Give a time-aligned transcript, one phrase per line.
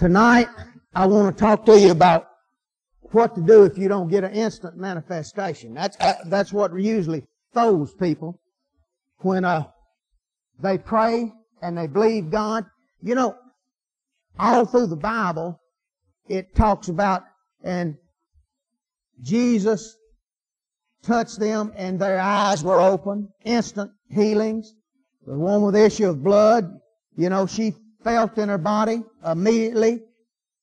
[0.00, 0.48] Tonight,
[0.94, 2.26] I want to talk to you about
[3.12, 5.74] what to do if you don't get an instant manifestation.
[5.74, 8.40] That's, uh, that's what usually throws people
[9.18, 9.66] when uh,
[10.58, 12.64] they pray and they believe God.
[13.02, 13.36] You know,
[14.38, 15.60] all through the Bible,
[16.30, 17.24] it talks about,
[17.62, 17.98] and
[19.20, 19.98] Jesus
[21.02, 24.72] touched them and their eyes were open, instant healings.
[25.26, 26.72] The one with the issue of blood,
[27.18, 30.02] you know, she felt in her body immediately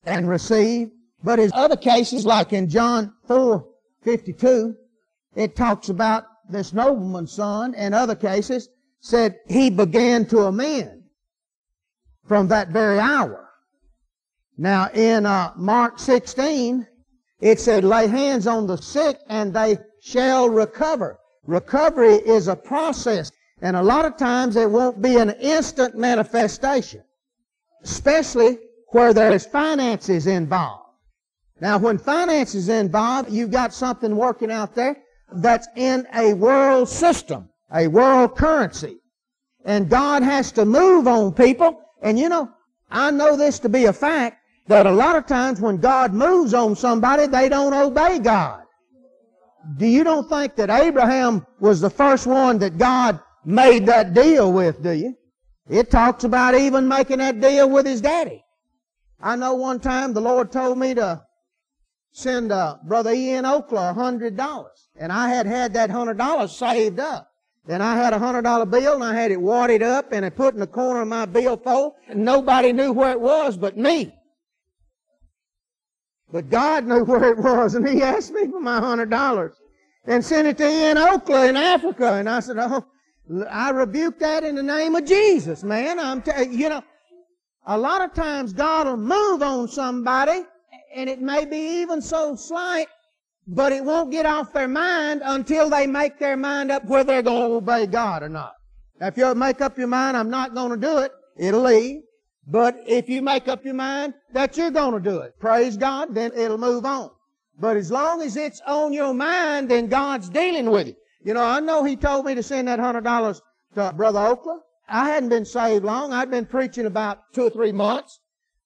[0.04, 0.92] and received.
[1.22, 3.66] But in other cases, like in John 4,
[4.02, 4.74] 52,
[5.34, 8.68] it talks about this nobleman's son, In other cases,
[9.00, 11.04] said he began to amend
[12.26, 13.48] from that very hour.
[14.56, 16.86] Now in uh, Mark 16,
[17.40, 21.18] it said, lay hands on the sick and they shall recover.
[21.46, 23.30] Recovery is a process.
[23.60, 27.02] And a lot of times it won't be an instant manifestation.
[27.82, 30.84] Especially where there is finances involved.
[31.60, 34.96] Now when finances involved, you've got something working out there
[35.32, 38.98] that's in a world system, a world currency.
[39.64, 41.80] And God has to move on people.
[42.02, 42.50] And you know,
[42.90, 44.38] I know this to be a fact
[44.68, 48.62] that a lot of times when God moves on somebody, they don't obey God.
[49.76, 54.52] Do you don't think that Abraham was the first one that God made that deal
[54.52, 55.14] with, do you?
[55.68, 58.42] It talks about even making that deal with his daddy.
[59.20, 61.22] I know one time the Lord told me to
[62.12, 64.88] send uh, Brother Ian Oakler a hundred dollars.
[64.96, 67.30] And I had had that hundred dollars saved up.
[67.68, 70.30] And I had a hundred dollar bill and I had it wadded up and I
[70.30, 74.14] put in the corner of my billfold and nobody knew where it was but me.
[76.32, 79.54] But God knew where it was, and He asked me for my hundred dollars
[80.06, 82.14] and sent it to Ian Oakler in Africa.
[82.14, 82.84] And I said, "Oh,
[83.48, 86.82] I rebuke that in the name of Jesus, man." I'm, t- you know,
[87.66, 90.44] a lot of times God will move on somebody,
[90.94, 92.88] and it may be even so slight,
[93.46, 97.22] but it won't get off their mind until they make their mind up whether they're
[97.22, 98.54] going to obey God or not.
[99.00, 102.02] Now, if you make up your mind, I'm not going to do it, it'll leave.
[102.50, 106.14] But if you make up your mind that you're going to do it, praise God,
[106.14, 107.10] then it'll move on.
[107.60, 110.96] But as long as it's on your mind, then God's dealing with it.
[111.28, 113.42] You know, I know He told me to send that hundred dollars
[113.74, 114.62] to Brother Oakland.
[114.88, 116.14] I hadn't been saved long.
[116.14, 118.18] I'd been preaching about two or three months.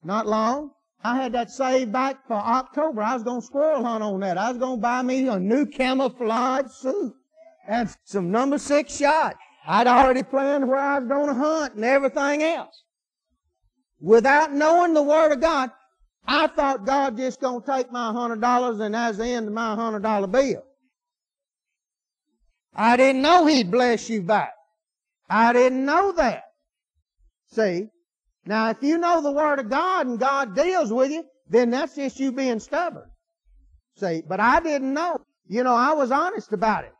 [0.04, 0.70] Not long.
[1.02, 3.02] I had that saved back for October.
[3.02, 4.38] I was going to squirrel hunt on that.
[4.38, 7.12] I was going to buy me a new camouflage suit
[7.66, 9.34] and some number six shot.
[9.66, 12.84] I'd already planned where I was going to hunt and everything else
[14.00, 15.70] without knowing the Word of God,
[16.28, 19.74] I thought God just gonna take my hundred dollars and that's the end of my
[19.74, 20.62] hundred dollar bill.
[22.74, 24.52] I didn't know He'd bless you back.
[25.28, 26.44] I didn't know that.
[27.46, 27.88] See?
[28.46, 31.94] Now if you know the Word of God and God deals with you, then that's
[31.94, 33.10] just you being stubborn.
[33.96, 34.22] See?
[34.26, 35.18] But I didn't know.
[35.48, 36.92] You know, I was honest about it.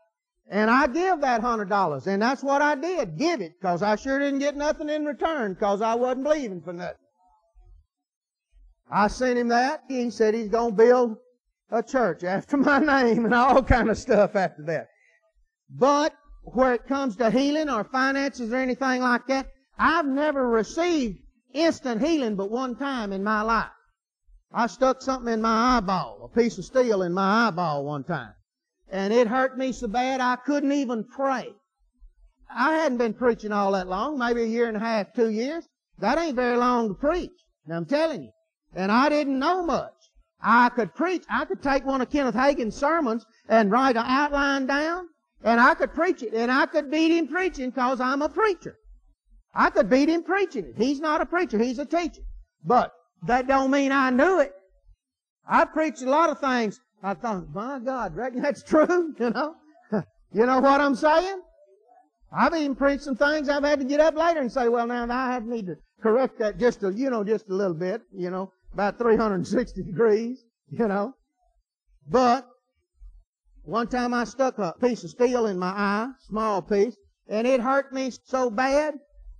[0.51, 2.07] And I give that hundred dollars.
[2.07, 3.17] And that's what I did.
[3.17, 3.55] Give it.
[3.63, 5.55] Cause I sure didn't get nothing in return.
[5.57, 6.97] Cause I wasn't believing for nothing.
[8.91, 9.85] I sent him that.
[9.89, 11.17] He said he's gonna build
[11.71, 14.89] a church after my name and all kind of stuff after that.
[15.75, 21.19] But where it comes to healing or finances or anything like that, I've never received
[21.53, 23.71] instant healing but one time in my life.
[24.53, 28.35] I stuck something in my eyeball, a piece of steel in my eyeball one time
[28.93, 31.49] and it hurt me so bad I couldn't even pray.
[32.55, 35.67] I hadn't been preaching all that long, maybe a year and a half, two years.
[35.99, 37.33] That ain't very long to preach.
[37.67, 38.31] Now I'm telling you.
[38.75, 39.95] And I didn't know much.
[40.43, 41.25] I could preach.
[41.31, 45.09] I could take one of Kenneth Hagin's sermons and write an outline down,
[45.45, 48.77] and I could preach it, and I could beat him preaching because I'm a preacher.
[49.55, 50.75] I could beat him preaching it.
[50.77, 52.23] He's not a preacher, he's a teacher.
[52.65, 52.93] But
[53.27, 54.53] that don't mean I knew it.
[55.47, 59.15] I preached a lot of things I thought, my God, reckon that's true?
[59.19, 59.55] You know?
[60.33, 61.41] you know what I'm saying?
[62.35, 65.05] I've even preached some things I've had to get up later and say, well, now
[65.11, 68.51] I need to correct that just a, you know, just a little bit, you know,
[68.73, 71.15] about 360 degrees, you know.
[72.09, 72.49] But
[73.65, 76.97] one time I stuck a piece of steel in my eye, small piece,
[77.29, 78.95] and it hurt me so bad.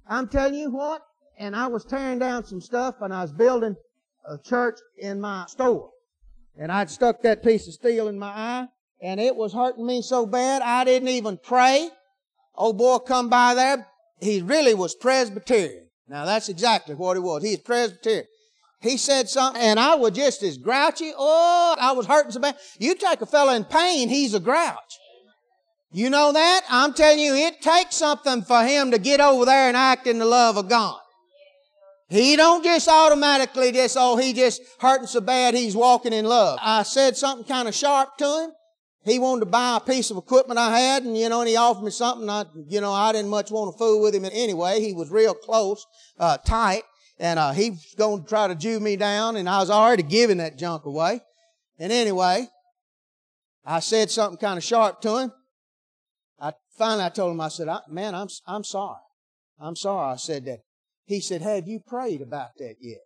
[0.09, 1.03] I'm telling you what,
[1.39, 3.77] and I was tearing down some stuff and I was building
[4.29, 5.91] a church in my store.
[6.57, 8.67] And I'd stuck that piece of steel in my eye,
[9.01, 11.91] and it was hurting me so bad I didn't even pray.
[12.55, 13.87] Old boy come by there.
[14.21, 15.89] He really was Presbyterian.
[16.09, 17.43] Now that's exactly what he was.
[17.43, 18.27] He's Presbyterian.
[18.83, 21.13] He said something, and I was just as grouchy.
[21.17, 22.57] Oh, I was hurting so bad.
[22.79, 24.99] You take a fellow in pain, he's a grouch.
[25.93, 26.63] You know that?
[26.69, 30.19] I'm telling you, it takes something for him to get over there and act in
[30.19, 30.99] the love of God.
[32.09, 36.59] He don't just automatically just, oh, he just hurting so bad he's walking in love.
[36.61, 38.51] I said something kind of sharp to him.
[39.05, 41.57] He wanted to buy a piece of equipment I had and, you know, and he
[41.57, 42.29] offered me something.
[42.29, 44.81] I, you know, I didn't much want to fool with him anyway.
[44.81, 45.87] He was real close,
[46.19, 46.83] uh, tight,
[47.23, 50.03] and, uh, he was going to try to Jew me down and I was already
[50.03, 51.21] giving that junk away.
[51.79, 52.49] And anyway,
[53.65, 55.33] I said something kind of sharp to him.
[56.41, 58.99] I finally I told him, I said, man, I'm, I'm sorry.
[59.61, 60.59] I'm sorry I said that.
[61.05, 63.01] He said, Have you prayed about that yet?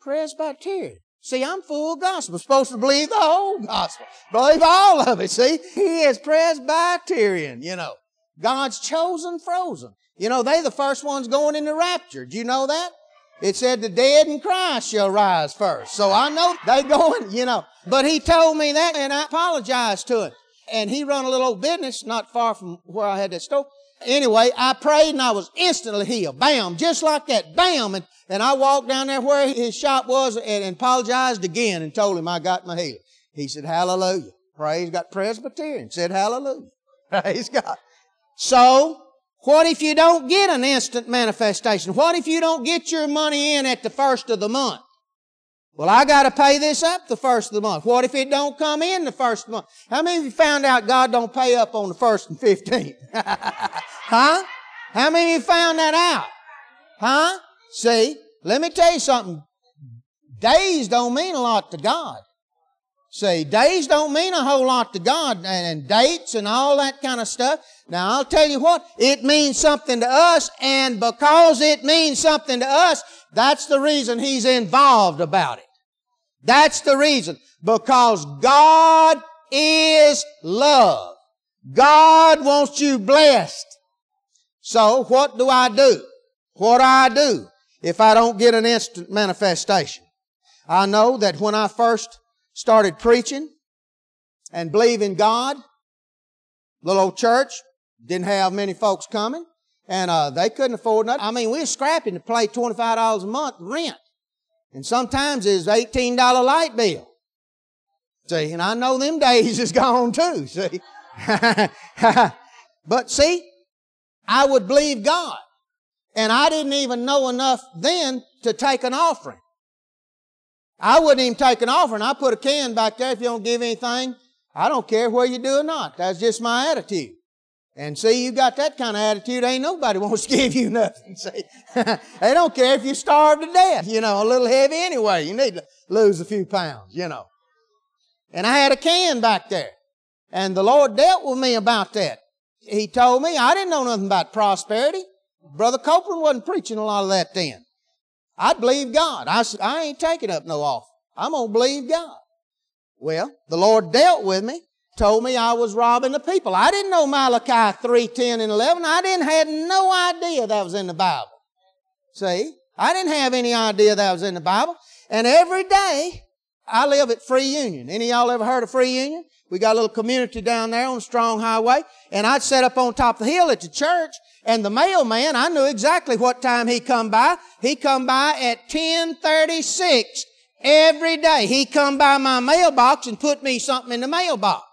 [0.00, 0.98] Presbyterian.
[1.20, 2.38] See, I'm full gospel.
[2.38, 4.06] Supposed to believe the whole gospel.
[4.30, 5.30] Believe all of it.
[5.30, 7.94] See, he is Presbyterian, you know.
[8.40, 9.94] God's chosen frozen.
[10.16, 12.24] You know, they the first ones going in the rapture.
[12.24, 12.90] Do you know that?
[13.42, 15.94] It said the dead in Christ shall rise first.
[15.94, 17.64] So I know they going, you know.
[17.86, 20.32] But he told me that and I apologized to him.
[20.72, 23.66] And he run a little old business not far from where I had that store.
[24.04, 26.38] Anyway, I prayed and I was instantly healed.
[26.38, 27.54] Bam, just like that.
[27.54, 27.94] Bam.
[27.94, 31.94] And, and I walked down there where his shop was and, and apologized again and
[31.94, 32.98] told him I got my healing.
[33.32, 34.32] He said, hallelujah.
[34.56, 35.04] Praise God.
[35.12, 36.68] Presbyterian said hallelujah.
[37.10, 37.76] Praise God.
[38.36, 39.02] So,
[39.46, 41.94] what if you don't get an instant manifestation?
[41.94, 44.80] What if you don't get your money in at the first of the month?
[45.74, 47.84] Well, I got to pay this up the first of the month.
[47.84, 49.66] What if it don't come in the first of the month?
[49.88, 52.96] How many of you found out God don't pay up on the first and fifteenth?
[53.14, 54.42] huh?
[54.92, 56.26] How many of you found that out?
[56.98, 57.38] Huh?
[57.70, 59.42] See, let me tell you something.
[60.40, 62.18] Days don't mean a lot to God.
[63.16, 67.00] See, days don't mean a whole lot to God and, and dates and all that
[67.00, 67.60] kind of stuff.
[67.88, 72.60] Now I'll tell you what, it means something to us and because it means something
[72.60, 73.02] to us,
[73.32, 75.64] that's the reason He's involved about it.
[76.42, 77.38] That's the reason.
[77.64, 81.16] Because God is love.
[81.72, 83.66] God wants you blessed.
[84.60, 86.02] So what do I do?
[86.52, 87.46] What do I do
[87.80, 90.04] if I don't get an instant manifestation?
[90.68, 92.18] I know that when I first
[92.56, 93.50] started preaching
[94.50, 95.58] and believing God,
[96.82, 97.52] little old church,
[98.02, 99.44] didn't have many folks coming,
[99.88, 101.22] and uh, they couldn't afford nothing.
[101.22, 103.98] I mean, we were scrapping to pay $25 a month rent.
[104.72, 107.06] And sometimes it's $18 light bill.
[108.26, 110.80] See, and I know them days is gone too, see.
[112.86, 113.50] but see,
[114.26, 115.36] I would believe God.
[116.14, 119.40] And I didn't even know enough then to take an offering.
[120.78, 122.02] I wouldn't even take an offering.
[122.02, 123.12] I put a can back there.
[123.12, 124.14] If you don't give anything,
[124.54, 125.96] I don't care where you do or not.
[125.96, 127.12] That's just my attitude.
[127.78, 131.14] And see, you got that kind of attitude, ain't nobody wants to give you nothing.
[131.14, 131.42] See,
[131.74, 135.24] they don't care if you starve to death, you know, a little heavy anyway.
[135.26, 137.26] You need to lose a few pounds, you know.
[138.32, 139.70] And I had a can back there.
[140.32, 142.20] And the Lord dealt with me about that.
[142.60, 145.02] He told me, I didn't know nothing about prosperity.
[145.54, 147.65] Brother Copeland wasn't preaching a lot of that then.
[148.38, 149.28] I believe God.
[149.28, 150.86] I, I ain't taking up no offer.
[151.16, 152.16] I'm going to believe God.
[152.98, 154.60] Well, the Lord dealt with me
[154.96, 156.54] told me I was robbing the people.
[156.54, 158.84] I didn't know Malachi 3, 10, and 11.
[158.84, 161.30] I didn't had no idea that was in the Bible.
[162.14, 162.52] See?
[162.78, 164.76] I didn't have any idea that was in the Bible.
[165.10, 166.22] And every day,
[166.66, 167.88] I live at Free Union.
[167.88, 169.24] Any y'all ever heard of Free Union?
[169.50, 171.82] We got a little community down there on Strong Highway.
[172.10, 174.12] And I'd set up on top of the hill at the church.
[174.44, 177.36] And the mailman, I knew exactly what time he come by.
[177.60, 180.24] He come by at 1036
[180.60, 181.46] every day.
[181.46, 184.64] He come by my mailbox and put me something in the mailbox.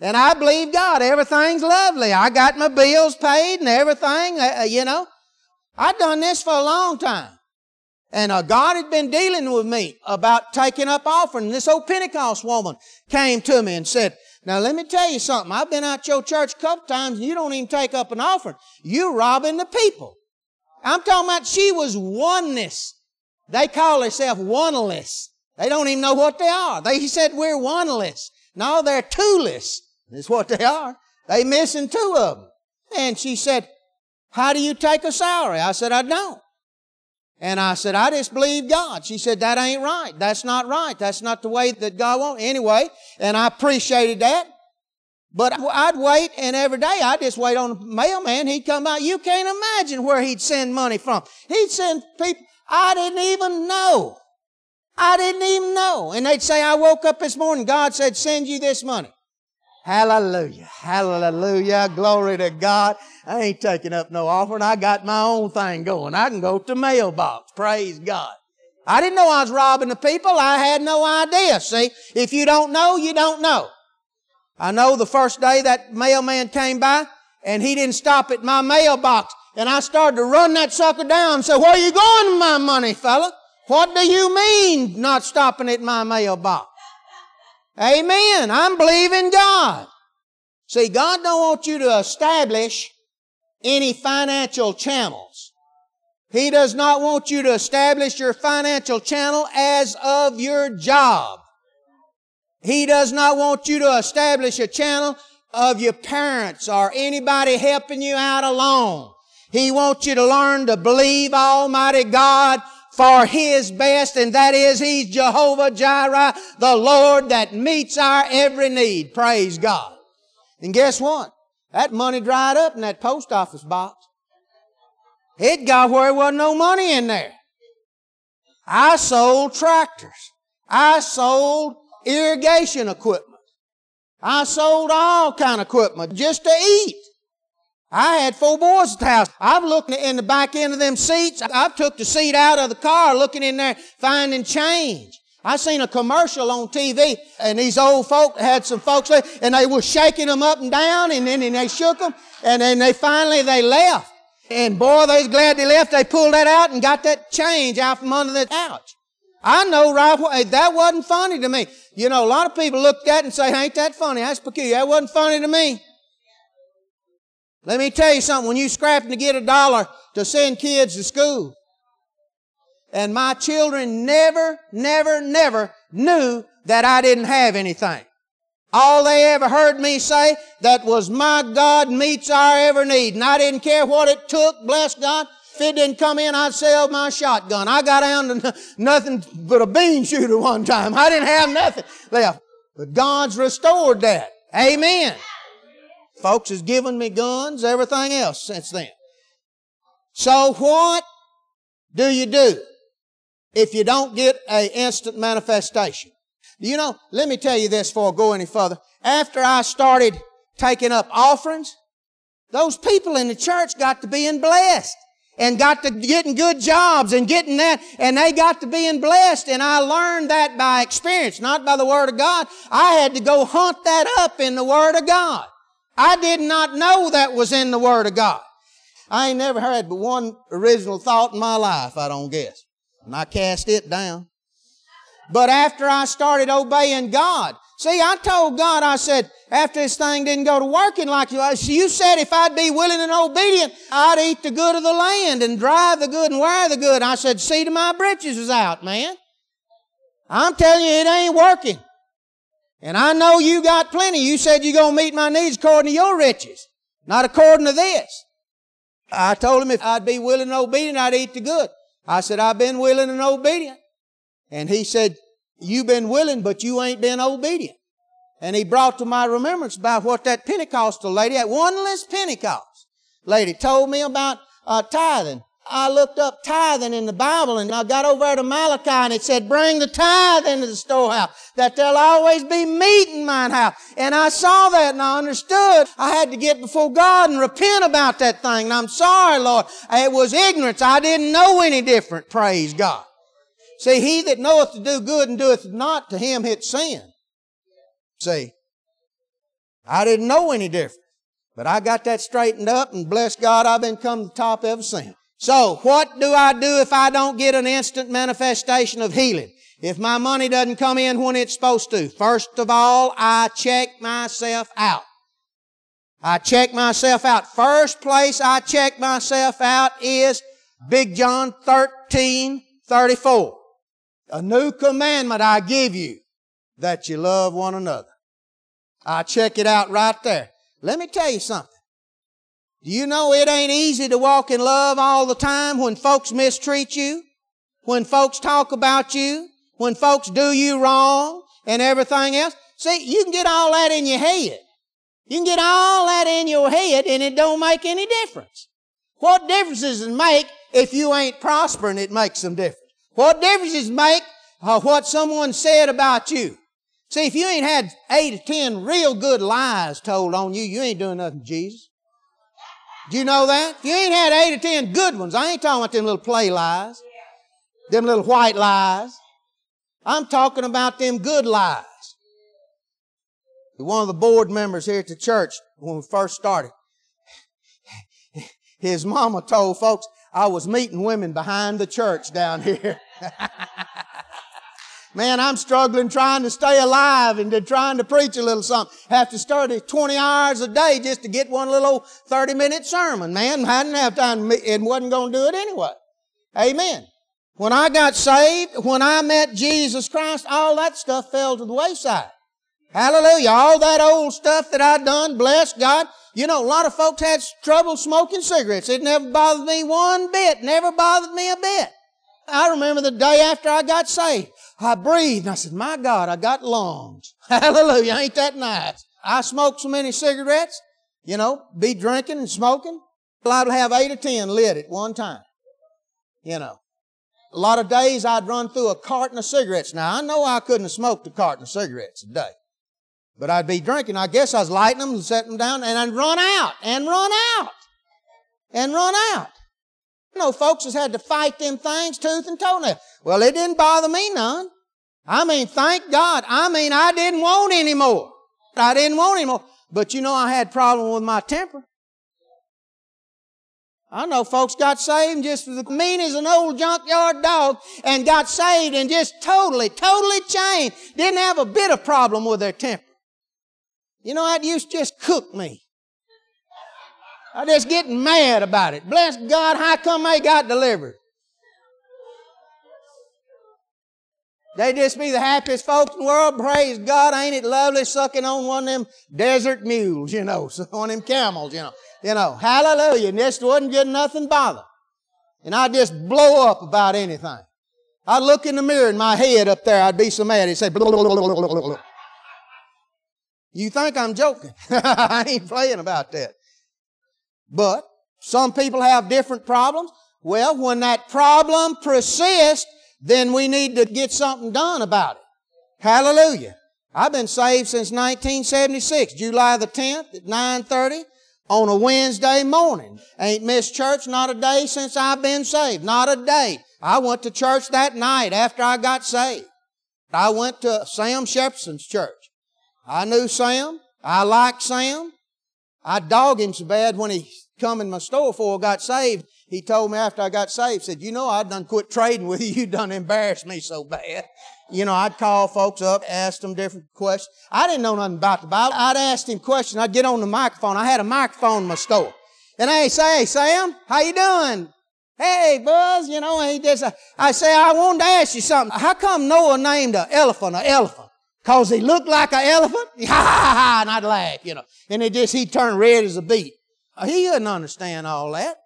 [0.00, 1.02] And I believe God.
[1.02, 2.12] Everything's lovely.
[2.12, 5.06] I got my bills paid and everything, uh, uh, you know.
[5.76, 7.37] I've done this for a long time.
[8.10, 11.50] And uh, God had been dealing with me about taking up offering.
[11.50, 12.76] This old Pentecost woman
[13.10, 15.52] came to me and said, now let me tell you something.
[15.52, 18.20] I've been out your church a couple times and you don't even take up an
[18.20, 18.56] offering.
[18.82, 20.14] You're robbing the people.
[20.82, 22.94] I'm talking about she was oneness.
[23.50, 25.30] They call themselves oneless.
[25.58, 26.80] They don't even know what they are.
[26.80, 28.30] They said we're oneless.
[28.54, 29.82] No, they're two-less.
[30.10, 30.96] That's what they are.
[31.28, 32.48] They missing two of them.
[32.96, 33.68] And she said,
[34.30, 35.58] how do you take a salary?
[35.58, 36.40] I said, I don't.
[37.40, 39.04] And I said, I just believe God.
[39.04, 40.12] She said, that ain't right.
[40.18, 40.98] That's not right.
[40.98, 42.42] That's not the way that God wants.
[42.42, 44.48] Anyway, and I appreciated that.
[45.32, 48.46] But I'd wait and every day I'd just wait on the mailman.
[48.46, 49.02] He'd come out.
[49.02, 51.22] You can't imagine where he'd send money from.
[51.48, 54.18] He'd send people I didn't even know.
[54.96, 56.12] I didn't even know.
[56.12, 57.64] And they'd say, I woke up this morning.
[57.64, 59.10] God said, send you this money.
[59.88, 60.66] Hallelujah.
[60.66, 61.90] Hallelujah.
[61.94, 62.96] Glory to God.
[63.24, 64.60] I ain't taking up no offering.
[64.60, 66.14] I got my own thing going.
[66.14, 67.52] I can go to the mailbox.
[67.52, 68.34] Praise God.
[68.86, 70.32] I didn't know I was robbing the people.
[70.32, 71.58] I had no idea.
[71.60, 73.70] See, if you don't know, you don't know.
[74.58, 77.06] I know the first day that mailman came by
[77.42, 81.36] and he didn't stop at my mailbox And I started to run that sucker down
[81.36, 83.32] and say, where are you going with my money, fella?
[83.68, 86.68] What do you mean not stopping at my mailbox?
[87.80, 88.50] Amen.
[88.50, 89.86] I'm believing God.
[90.66, 92.90] See, God don't want you to establish
[93.62, 95.52] any financial channels.
[96.30, 101.40] He does not want you to establish your financial channel as of your job.
[102.60, 105.16] He does not want you to establish a channel
[105.54, 109.10] of your parents or anybody helping you out alone.
[109.50, 112.60] He wants you to learn to believe Almighty God
[112.98, 118.68] for His best, and that is He's Jehovah Jireh, the Lord that meets our every
[118.68, 119.14] need.
[119.14, 119.96] Praise God.
[120.60, 121.32] And guess what?
[121.70, 124.04] That money dried up in that post office box.
[125.38, 127.32] It got where there wasn't no money in there.
[128.66, 130.32] I sold tractors.
[130.68, 133.38] I sold irrigation equipment.
[134.20, 136.96] I sold all kind of equipment just to eat.
[137.90, 139.28] I had four boys at the house.
[139.40, 141.40] I've looked in the back end of them seats.
[141.40, 145.18] I've took the seat out of the car looking in there finding change.
[145.44, 149.54] I seen a commercial on TV and these old folk had some folks there and
[149.54, 152.14] they were shaking them up and down and then and they shook them
[152.44, 154.12] and then they finally they left.
[154.50, 155.92] And boy, they was glad they left.
[155.92, 158.94] They pulled that out and got that change out from under the couch.
[159.42, 161.66] I know right away, that wasn't funny to me.
[161.94, 164.20] You know, a lot of people look at it and say, ain't that funny?
[164.20, 164.74] That's peculiar.
[164.74, 165.80] That wasn't funny to me.
[167.68, 168.48] Let me tell you something.
[168.48, 171.54] When you scrapping to get a dollar to send kids to school,
[172.94, 178.06] and my children never, never, never knew that I didn't have anything.
[178.72, 183.14] All they ever heard me say that was my God meets our every need.
[183.14, 185.26] And I didn't care what it took, bless God.
[185.54, 187.68] If it didn't come in, I'd sell my shotgun.
[187.68, 190.94] I got down to nothing but a bean shooter one time.
[190.94, 192.40] I didn't have nothing left.
[192.74, 194.32] But God's restored that.
[194.54, 195.14] Amen.
[196.22, 198.88] Folks has given me guns, everything else since then.
[200.12, 201.04] So what
[201.94, 202.60] do you do
[203.54, 206.10] if you don't get a instant manifestation?
[206.58, 208.78] You know, let me tell you this before I go any further.
[209.02, 210.20] After I started
[210.56, 211.76] taking up offerings,
[212.50, 214.96] those people in the church got to being blessed
[215.38, 219.48] and got to getting good jobs and getting that and they got to being blessed
[219.48, 222.48] and I learned that by experience, not by the Word of God.
[222.70, 225.46] I had to go hunt that up in the Word of God.
[225.98, 228.40] I did not know that was in the Word of God.
[229.10, 232.64] I ain't never had but one original thought in my life, I don't guess.
[233.04, 234.28] And I cast it down.
[235.32, 240.24] But after I started obeying God, see, I told God, I said, after this thing
[240.24, 244.18] didn't go to working like you, you said if I'd be willing and obedient, I'd
[244.20, 247.02] eat the good of the land and drive the good and wear the good.
[247.02, 249.16] I said, see to my britches is out, man.
[250.30, 251.78] I'm telling you, it ain't working.
[252.80, 254.24] And I know you got plenty.
[254.24, 256.68] You said you're going to meet my needs according to your riches,
[257.06, 258.24] not according to this.
[259.10, 261.68] I told him if I'd be willing and obedient, I'd eat the good.
[262.06, 263.78] I said, I've been willing and obedient.
[264.50, 265.16] And he said,
[265.60, 267.76] You've been willing, but you ain't been obedient.
[268.40, 272.86] And he brought to my remembrance about what that Pentecostal lady, that oneless Pentecost
[273.24, 275.42] lady, told me about uh, tithing.
[275.70, 279.22] I looked up tithing in the Bible and I got over to Malachi and it
[279.22, 283.74] said, bring the tithe into the storehouse, that there'll always be meat in mine house.
[283.96, 287.84] And I saw that and I understood I had to get before God and repent
[287.84, 288.66] about that thing.
[288.66, 289.66] And I'm sorry, Lord.
[289.92, 290.82] It was ignorance.
[290.82, 292.30] I didn't know any different.
[292.30, 293.04] Praise God.
[293.78, 297.02] See, he that knoweth to do good and doeth not, to him it's sin.
[298.20, 298.52] See,
[299.86, 301.04] I didn't know any different.
[301.56, 304.64] But I got that straightened up and bless God, I've been come to the top
[304.64, 305.14] ever since.
[305.38, 309.52] So, what do I do if I don't get an instant manifestation of healing?
[309.80, 314.00] If my money doesn't come in when it's supposed to, first of all, I check
[314.00, 315.04] myself out.
[316.20, 317.54] I check myself out.
[317.54, 320.42] First place I check myself out is
[320.88, 323.58] Big John 13, 34.
[324.30, 326.18] A new commandment I give you,
[326.78, 328.08] that you love one another.
[329.06, 330.50] I check it out right there.
[330.82, 331.77] Let me tell you something.
[332.84, 336.32] Do you know it ain't easy to walk in love all the time when folks
[336.32, 337.22] mistreat you?
[337.82, 339.48] When folks talk about you?
[339.76, 342.54] When folks do you wrong and everything else?
[342.76, 344.58] See, you can get all that in your head.
[345.26, 348.68] You can get all that in your head and it don't make any difference.
[349.16, 351.98] What difference does it make if you ain't prospering?
[351.98, 352.78] It makes some difference.
[353.14, 354.22] What difference does it make
[354.62, 356.56] uh, what someone said about you?
[357.10, 360.80] See, if you ain't had eight or ten real good lies told on you, you
[360.80, 361.88] ain't doing nothing, Jesus.
[363.10, 363.76] Do you know that?
[363.78, 366.18] If you ain't had eight or ten good ones, I ain't talking about them little
[366.18, 367.00] play lies,
[367.90, 369.16] them little white lies.
[370.04, 371.84] I'm talking about them good lies.
[373.78, 376.72] One of the board members here at the church when we first started,
[378.78, 383.00] His mama told folks I was meeting women behind the church down here.
[385.18, 388.96] Man, I'm struggling trying to stay alive and to trying to preach a little something.
[389.10, 393.32] Have to at 20 hours a day just to get one little 30 minute sermon.
[393.32, 395.90] Man, I didn't have time and wasn't going to do it anyway.
[396.56, 397.08] Amen.
[397.56, 401.74] When I got saved, when I met Jesus Christ, all that stuff fell to the
[401.74, 402.30] wayside.
[402.92, 403.50] Hallelujah.
[403.50, 406.06] All that old stuff that I'd done, bless God.
[406.36, 408.88] You know, a lot of folks had trouble smoking cigarettes.
[408.88, 410.62] It never bothered me one bit.
[410.62, 411.88] Never bothered me a bit.
[412.46, 414.52] I remember the day after I got saved.
[414.80, 417.34] I breathed and I said, my God, I got lungs.
[417.48, 418.14] Hallelujah.
[418.14, 419.04] Ain't that nice?
[419.24, 420.80] I smoked so many cigarettes,
[421.24, 423.00] you know, be drinking and smoking.
[423.44, 425.40] I'd have eight or ten lit at one time.
[426.42, 426.80] You know.
[427.52, 429.94] A lot of days I'd run through a carton of cigarettes.
[429.94, 432.50] Now I know I couldn't have smoked a carton of cigarettes a day.
[433.38, 434.16] But I'd be drinking.
[434.16, 437.06] I guess I was lighting them and setting them down and I'd run out and
[437.06, 437.70] run out
[438.72, 439.48] and run out.
[440.38, 442.98] Know, folks has had to fight them things tooth and toenail.
[443.24, 444.68] Well, it didn't bother me none.
[445.26, 446.44] I mean, thank God.
[446.46, 448.32] I mean, I didn't want any more.
[448.76, 449.64] I didn't want any more.
[449.90, 451.82] But you know, I had problem with my temper.
[454.10, 458.48] I know folks got saved just as mean as an old junkyard dog and got
[458.48, 460.96] saved and just totally, totally changed.
[461.16, 463.04] Didn't have a bit of problem with their temper.
[464.22, 465.82] You know, that used to just cook me.
[467.58, 469.10] I just getting mad about it.
[469.10, 471.16] Bless God, how come they got delivered?
[474.76, 476.56] They just be the happiest folks in the world.
[476.56, 481.08] Praise God, ain't it lovely sucking on one of them desert mules, you know, of
[481.08, 481.90] them camels, you know.
[482.22, 483.30] You know, hallelujah.
[483.30, 484.84] And this wasn't getting nothing bother.
[485.64, 487.58] And I'd just blow up about anything.
[488.24, 490.78] I'd look in the mirror and my head up there, I'd be so mad, it'd
[490.78, 491.98] say, blah, blah, blah,
[493.72, 494.70] You think I'm joking?
[494.90, 496.52] I ain't playing about that.
[497.70, 498.04] But
[498.40, 500.10] some people have different problems.
[500.42, 502.86] Well, when that problem persists,
[503.20, 505.42] then we need to get something done about it.
[506.00, 506.76] Hallelujah.
[507.14, 511.24] I've been saved since 1976, July the 10th at 930
[511.68, 513.18] on a Wednesday morning.
[513.40, 516.04] Ain't missed church not a day since I've been saved.
[516.04, 516.78] Not a day.
[517.02, 519.66] I went to church that night after I got saved.
[520.32, 522.50] I went to Sam Shepson's church.
[523.06, 524.00] I knew Sam.
[524.22, 525.32] I liked Sam.
[526.08, 529.44] I dogged him so bad when he come in my store before I got saved.
[529.68, 532.62] He told me after I got saved, said, you know, I done quit trading with
[532.62, 532.68] you.
[532.78, 534.46] You done embarrassed me so bad.
[534.90, 537.54] You know, I'd call folks up, ask them different questions.
[537.70, 538.94] I didn't know nothing about the Bible.
[538.96, 539.98] I'd ask him questions.
[539.98, 540.96] I'd get on the microphone.
[540.96, 542.32] I had a microphone in my store.
[542.78, 544.88] And I'd say, hey, Sam, how you doing?
[545.36, 547.04] Hey, Buzz, you know, he just,
[547.36, 548.98] I say, I wanted to ask you something.
[548.98, 551.28] How come Noah named an elephant an elephant?
[551.68, 553.08] Cause he looked like an elephant?
[553.26, 554.84] Ha ha ha, and I'd laugh, you know.
[555.10, 556.72] And it just, he'd turn red as a beet.
[557.14, 558.78] Uh, he couldn't understand all that.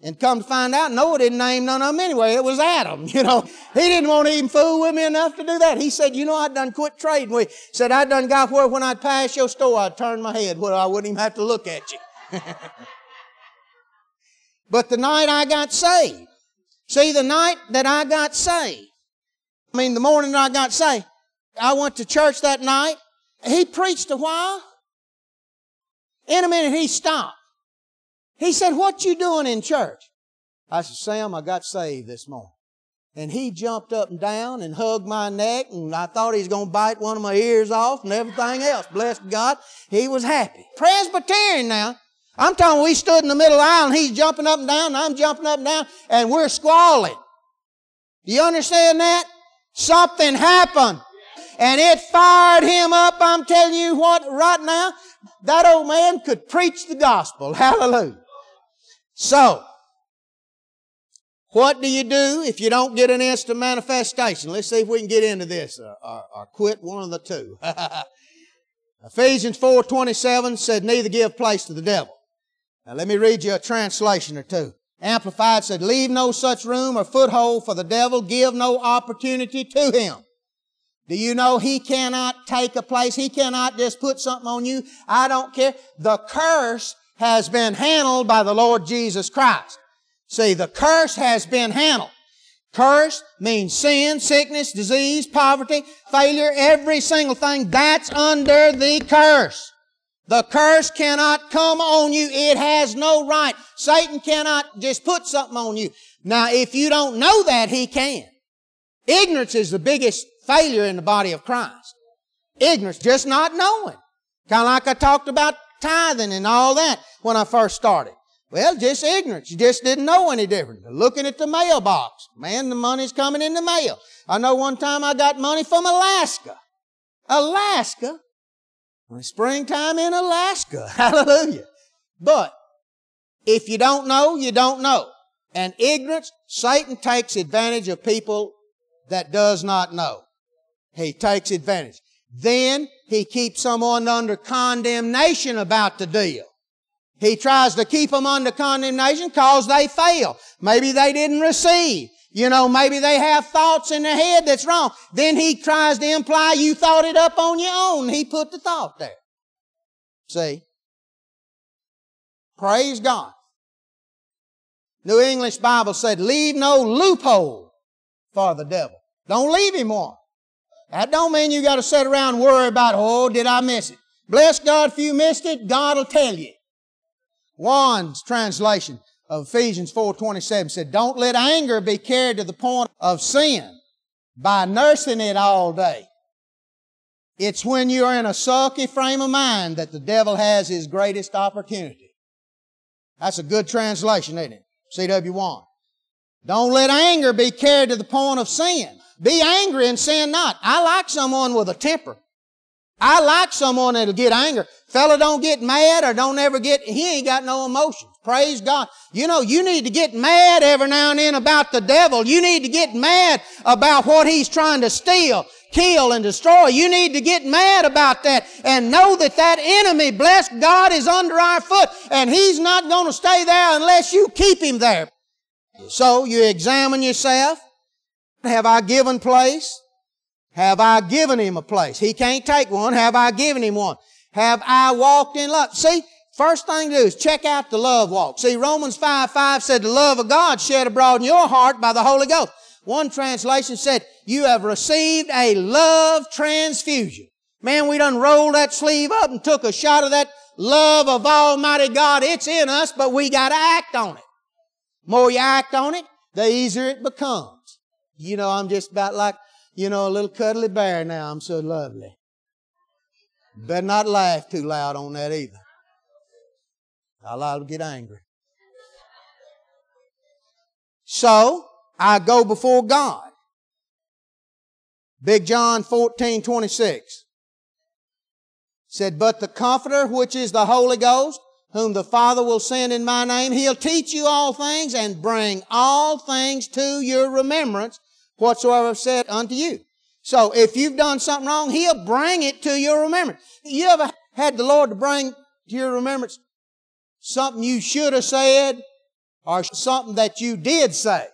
[0.00, 2.34] And come to find out, Noah didn't name none of them anyway.
[2.34, 3.40] It was Adam, you know.
[3.74, 5.78] He didn't want to even fool with me enough to do that.
[5.78, 7.56] He said, you know, I done quit trading with you.
[7.72, 10.72] Said, I done got where when I'd pass your store, I'd turn my head where
[10.72, 11.98] I wouldn't even have to look at you.
[14.70, 16.28] but the night I got saved,
[16.86, 18.86] see, the night that I got saved,
[19.74, 21.06] I mean, the morning I got saved,
[21.58, 22.96] I went to church that night.
[23.44, 24.62] He preached a while.
[26.28, 27.36] In a minute, he stopped.
[28.36, 30.02] He said, what you doing in church?
[30.70, 32.52] I said, Sam, I got saved this morning.
[33.16, 36.48] And he jumped up and down and hugged my neck and I thought he was
[36.48, 38.86] going to bite one of my ears off and everything else.
[38.92, 39.58] Bless God.
[39.88, 40.64] He was happy.
[40.76, 41.96] Presbyterian now.
[42.38, 44.96] I'm talking we stood in the middle aisle and he's jumping up and down and
[44.96, 47.16] I'm jumping up and down and we're squalling.
[48.24, 49.24] Do you understand that?
[49.72, 51.00] Something happened.
[51.60, 53.18] And it fired him up.
[53.20, 54.94] I'm telling you what, right now,
[55.44, 57.52] that old man could preach the gospel.
[57.54, 58.18] Hallelujah.
[59.12, 59.62] So,
[61.50, 64.50] what do you do if you don't get an instant manifestation?
[64.50, 67.18] Let's see if we can get into this or, or, or quit one of the
[67.18, 67.58] two.
[69.04, 72.16] Ephesians 4.27 said, neither give place to the devil.
[72.86, 74.72] Now let me read you a translation or two.
[75.02, 79.90] Amplified said, leave no such room or foothold for the devil, give no opportunity to
[79.90, 80.16] him.
[81.10, 83.16] Do you know he cannot take a place?
[83.16, 84.84] He cannot just put something on you.
[85.08, 85.74] I don't care.
[85.98, 89.76] The curse has been handled by the Lord Jesus Christ.
[90.28, 92.12] See, the curse has been handled.
[92.72, 97.70] Curse means sin, sickness, disease, poverty, failure, every single thing.
[97.70, 99.72] That's under the curse.
[100.28, 102.28] The curse cannot come on you.
[102.30, 103.56] It has no right.
[103.74, 105.90] Satan cannot just put something on you.
[106.22, 108.26] Now, if you don't know that, he can.
[109.06, 111.94] Ignorance is the biggest failure in the body of Christ.
[112.58, 113.96] Ignorance, just not knowing.
[114.48, 118.14] Kind of like I talked about tithing and all that when I first started.
[118.50, 119.50] Well, just ignorance.
[119.50, 120.82] You just didn't know any different.
[120.90, 122.28] Looking at the mailbox.
[122.36, 123.98] Man, the money's coming in the mail.
[124.28, 126.58] I know one time I got money from Alaska.
[127.28, 128.18] Alaska?
[129.20, 130.88] springtime in Alaska.
[130.94, 131.64] Hallelujah.
[132.20, 132.52] But
[133.46, 135.08] if you don't know, you don't know.
[135.52, 138.52] And ignorance, Satan takes advantage of people
[139.10, 140.22] that does not know.
[140.94, 142.00] He takes advantage.
[142.32, 146.44] Then he keeps someone under condemnation about the deal.
[147.18, 150.38] He tries to keep them under condemnation because they fail.
[150.60, 152.08] Maybe they didn't receive.
[152.32, 154.90] You know, maybe they have thoughts in their head that's wrong.
[155.12, 158.08] Then he tries to imply you thought it up on your own.
[158.08, 159.10] He put the thought there.
[160.28, 160.62] See?
[162.56, 163.32] Praise God.
[165.04, 167.72] New English Bible said, leave no loophole
[168.32, 168.99] for the devil.
[169.30, 170.16] Don't leave him one.
[170.90, 173.90] That don't mean you got to sit around and worry about, oh, did I miss
[173.90, 173.98] it?
[174.28, 176.52] Bless God if you missed it, God will tell you.
[177.56, 183.22] Juan's translation of Ephesians 4.27 said, Don't let anger be carried to the point of
[183.22, 183.78] sin
[184.36, 186.08] by nursing it all day.
[187.38, 191.36] It's when you're in a sulky frame of mind that the devil has his greatest
[191.36, 192.16] opportunity.
[193.20, 194.64] That's a good translation, isn't it?
[194.98, 195.62] CW1.
[196.44, 198.96] Don't let anger be carried to the point of sin.
[199.22, 200.56] Be angry and sin not.
[200.62, 202.16] I like someone with a temper.
[203.00, 204.64] I like someone that'll get angry.
[204.88, 208.12] Fella don't get mad or don't ever get, he ain't got no emotions.
[208.22, 208.88] Praise God.
[209.12, 212.26] You know, you need to get mad every now and then about the devil.
[212.26, 216.66] You need to get mad about what he's trying to steal, kill, and destroy.
[216.66, 221.08] You need to get mad about that and know that that enemy, bless God, is
[221.08, 225.08] under our foot and he's not going to stay there unless you keep him there.
[225.88, 227.58] So you examine yourself.
[228.42, 229.80] Have I given place?
[230.52, 231.98] Have I given him a place?
[231.98, 232.92] He can't take one.
[232.92, 233.96] Have I given him one?
[234.32, 235.74] Have I walked in love?
[235.74, 236.02] See,
[236.36, 238.38] first thing to do is check out the love walk.
[238.38, 241.92] See, Romans 5, 5 said the love of God shed abroad in your heart by
[241.92, 242.52] the Holy Ghost.
[242.84, 247.26] One translation said, you have received a love transfusion.
[247.62, 251.26] Man, we done rolled that sleeve up and took a shot of that love of
[251.26, 252.22] Almighty God.
[252.22, 254.22] It's in us, but we gotta act on it.
[255.06, 257.59] More you act on it, the easier it becomes.
[258.22, 259.34] You know, I'm just about like
[259.74, 261.30] you know, a little cuddly bear now.
[261.30, 262.16] I'm so lovely.
[263.56, 265.58] Better not laugh too loud on that either.
[267.26, 268.18] I'll, I'll get angry.
[271.04, 271.66] So,
[271.98, 273.30] I go before God.
[275.22, 277.24] Big John 14, 26
[278.86, 281.40] said, But the Comforter, which is the Holy Ghost,
[281.72, 285.62] whom the Father will send in my name, he'll teach you all things and bring
[285.70, 287.98] all things to your remembrance
[288.40, 289.80] whatsoever I've said unto you.
[290.22, 293.40] So if you've done something wrong, He'll bring it to your remembrance.
[293.64, 296.38] You ever had the Lord to bring to your remembrance
[297.20, 298.80] something you should have said
[299.44, 301.26] or something that you did say?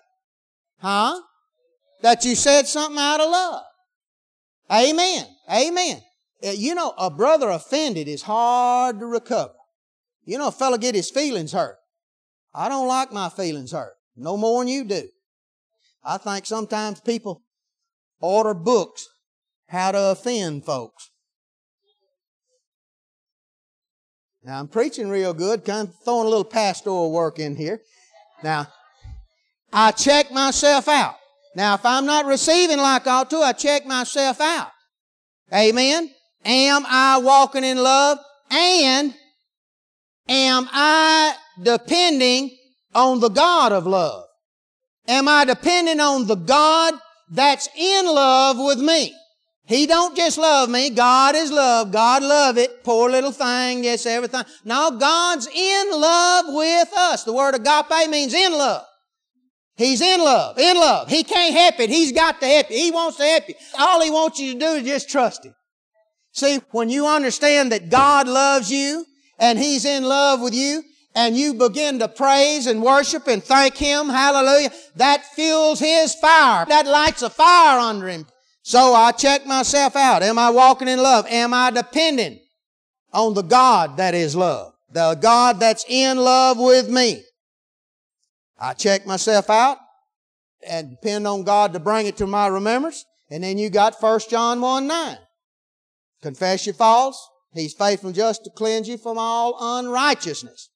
[0.78, 1.20] Huh?
[2.02, 3.62] That you said something out of love.
[4.70, 5.26] Amen.
[5.50, 6.02] Amen.
[6.44, 9.54] Uh, you know, a brother offended is hard to recover.
[10.24, 11.76] You know, a fellow get his feelings hurt.
[12.54, 13.94] I don't like my feelings hurt.
[14.16, 15.08] No more than you do.
[16.06, 17.42] I think sometimes people
[18.20, 19.08] order books
[19.68, 21.10] how to offend folks.
[24.44, 27.80] Now I'm preaching real good, kind of throwing a little pastoral work in here.
[28.44, 28.68] Now,
[29.72, 31.16] I check myself out.
[31.56, 34.70] Now, if I'm not receiving like I ought to, I check myself out.
[35.52, 36.10] Amen.
[36.44, 38.18] Am I walking in love?
[38.50, 39.12] And
[40.28, 42.56] am I depending
[42.94, 44.25] on the God of love?
[45.08, 46.94] Am I depending on the God
[47.30, 49.14] that's in love with me?
[49.66, 50.90] He don't just love me.
[50.90, 51.90] God is love.
[51.90, 52.84] God love it.
[52.84, 53.82] Poor little thing.
[53.82, 54.44] Yes, everything.
[54.64, 57.24] No, God's in love with us.
[57.24, 58.84] The word agape means in love.
[59.76, 60.56] He's in love.
[60.58, 61.08] In love.
[61.08, 61.90] He can't help it.
[61.90, 62.76] He's got to help you.
[62.76, 63.54] He wants to help you.
[63.78, 65.54] All He wants you to do is just trust Him.
[66.32, 69.04] See, when you understand that God loves you
[69.38, 70.82] and He's in love with you,
[71.16, 76.66] and you begin to praise and worship and thank Him, hallelujah, that fuels His fire.
[76.66, 78.26] That lights a fire under Him.
[78.62, 80.22] So I check myself out.
[80.22, 81.26] Am I walking in love?
[81.28, 82.38] Am I depending
[83.14, 84.74] on the God that is love?
[84.92, 87.22] The God that's in love with me.
[88.58, 89.78] I check myself out
[90.68, 93.06] and depend on God to bring it to my remembrance.
[93.30, 95.16] And then you got 1 John 1 9.
[96.22, 97.26] Confess your faults.
[97.54, 100.68] He's faithful and just to cleanse you from all unrighteousness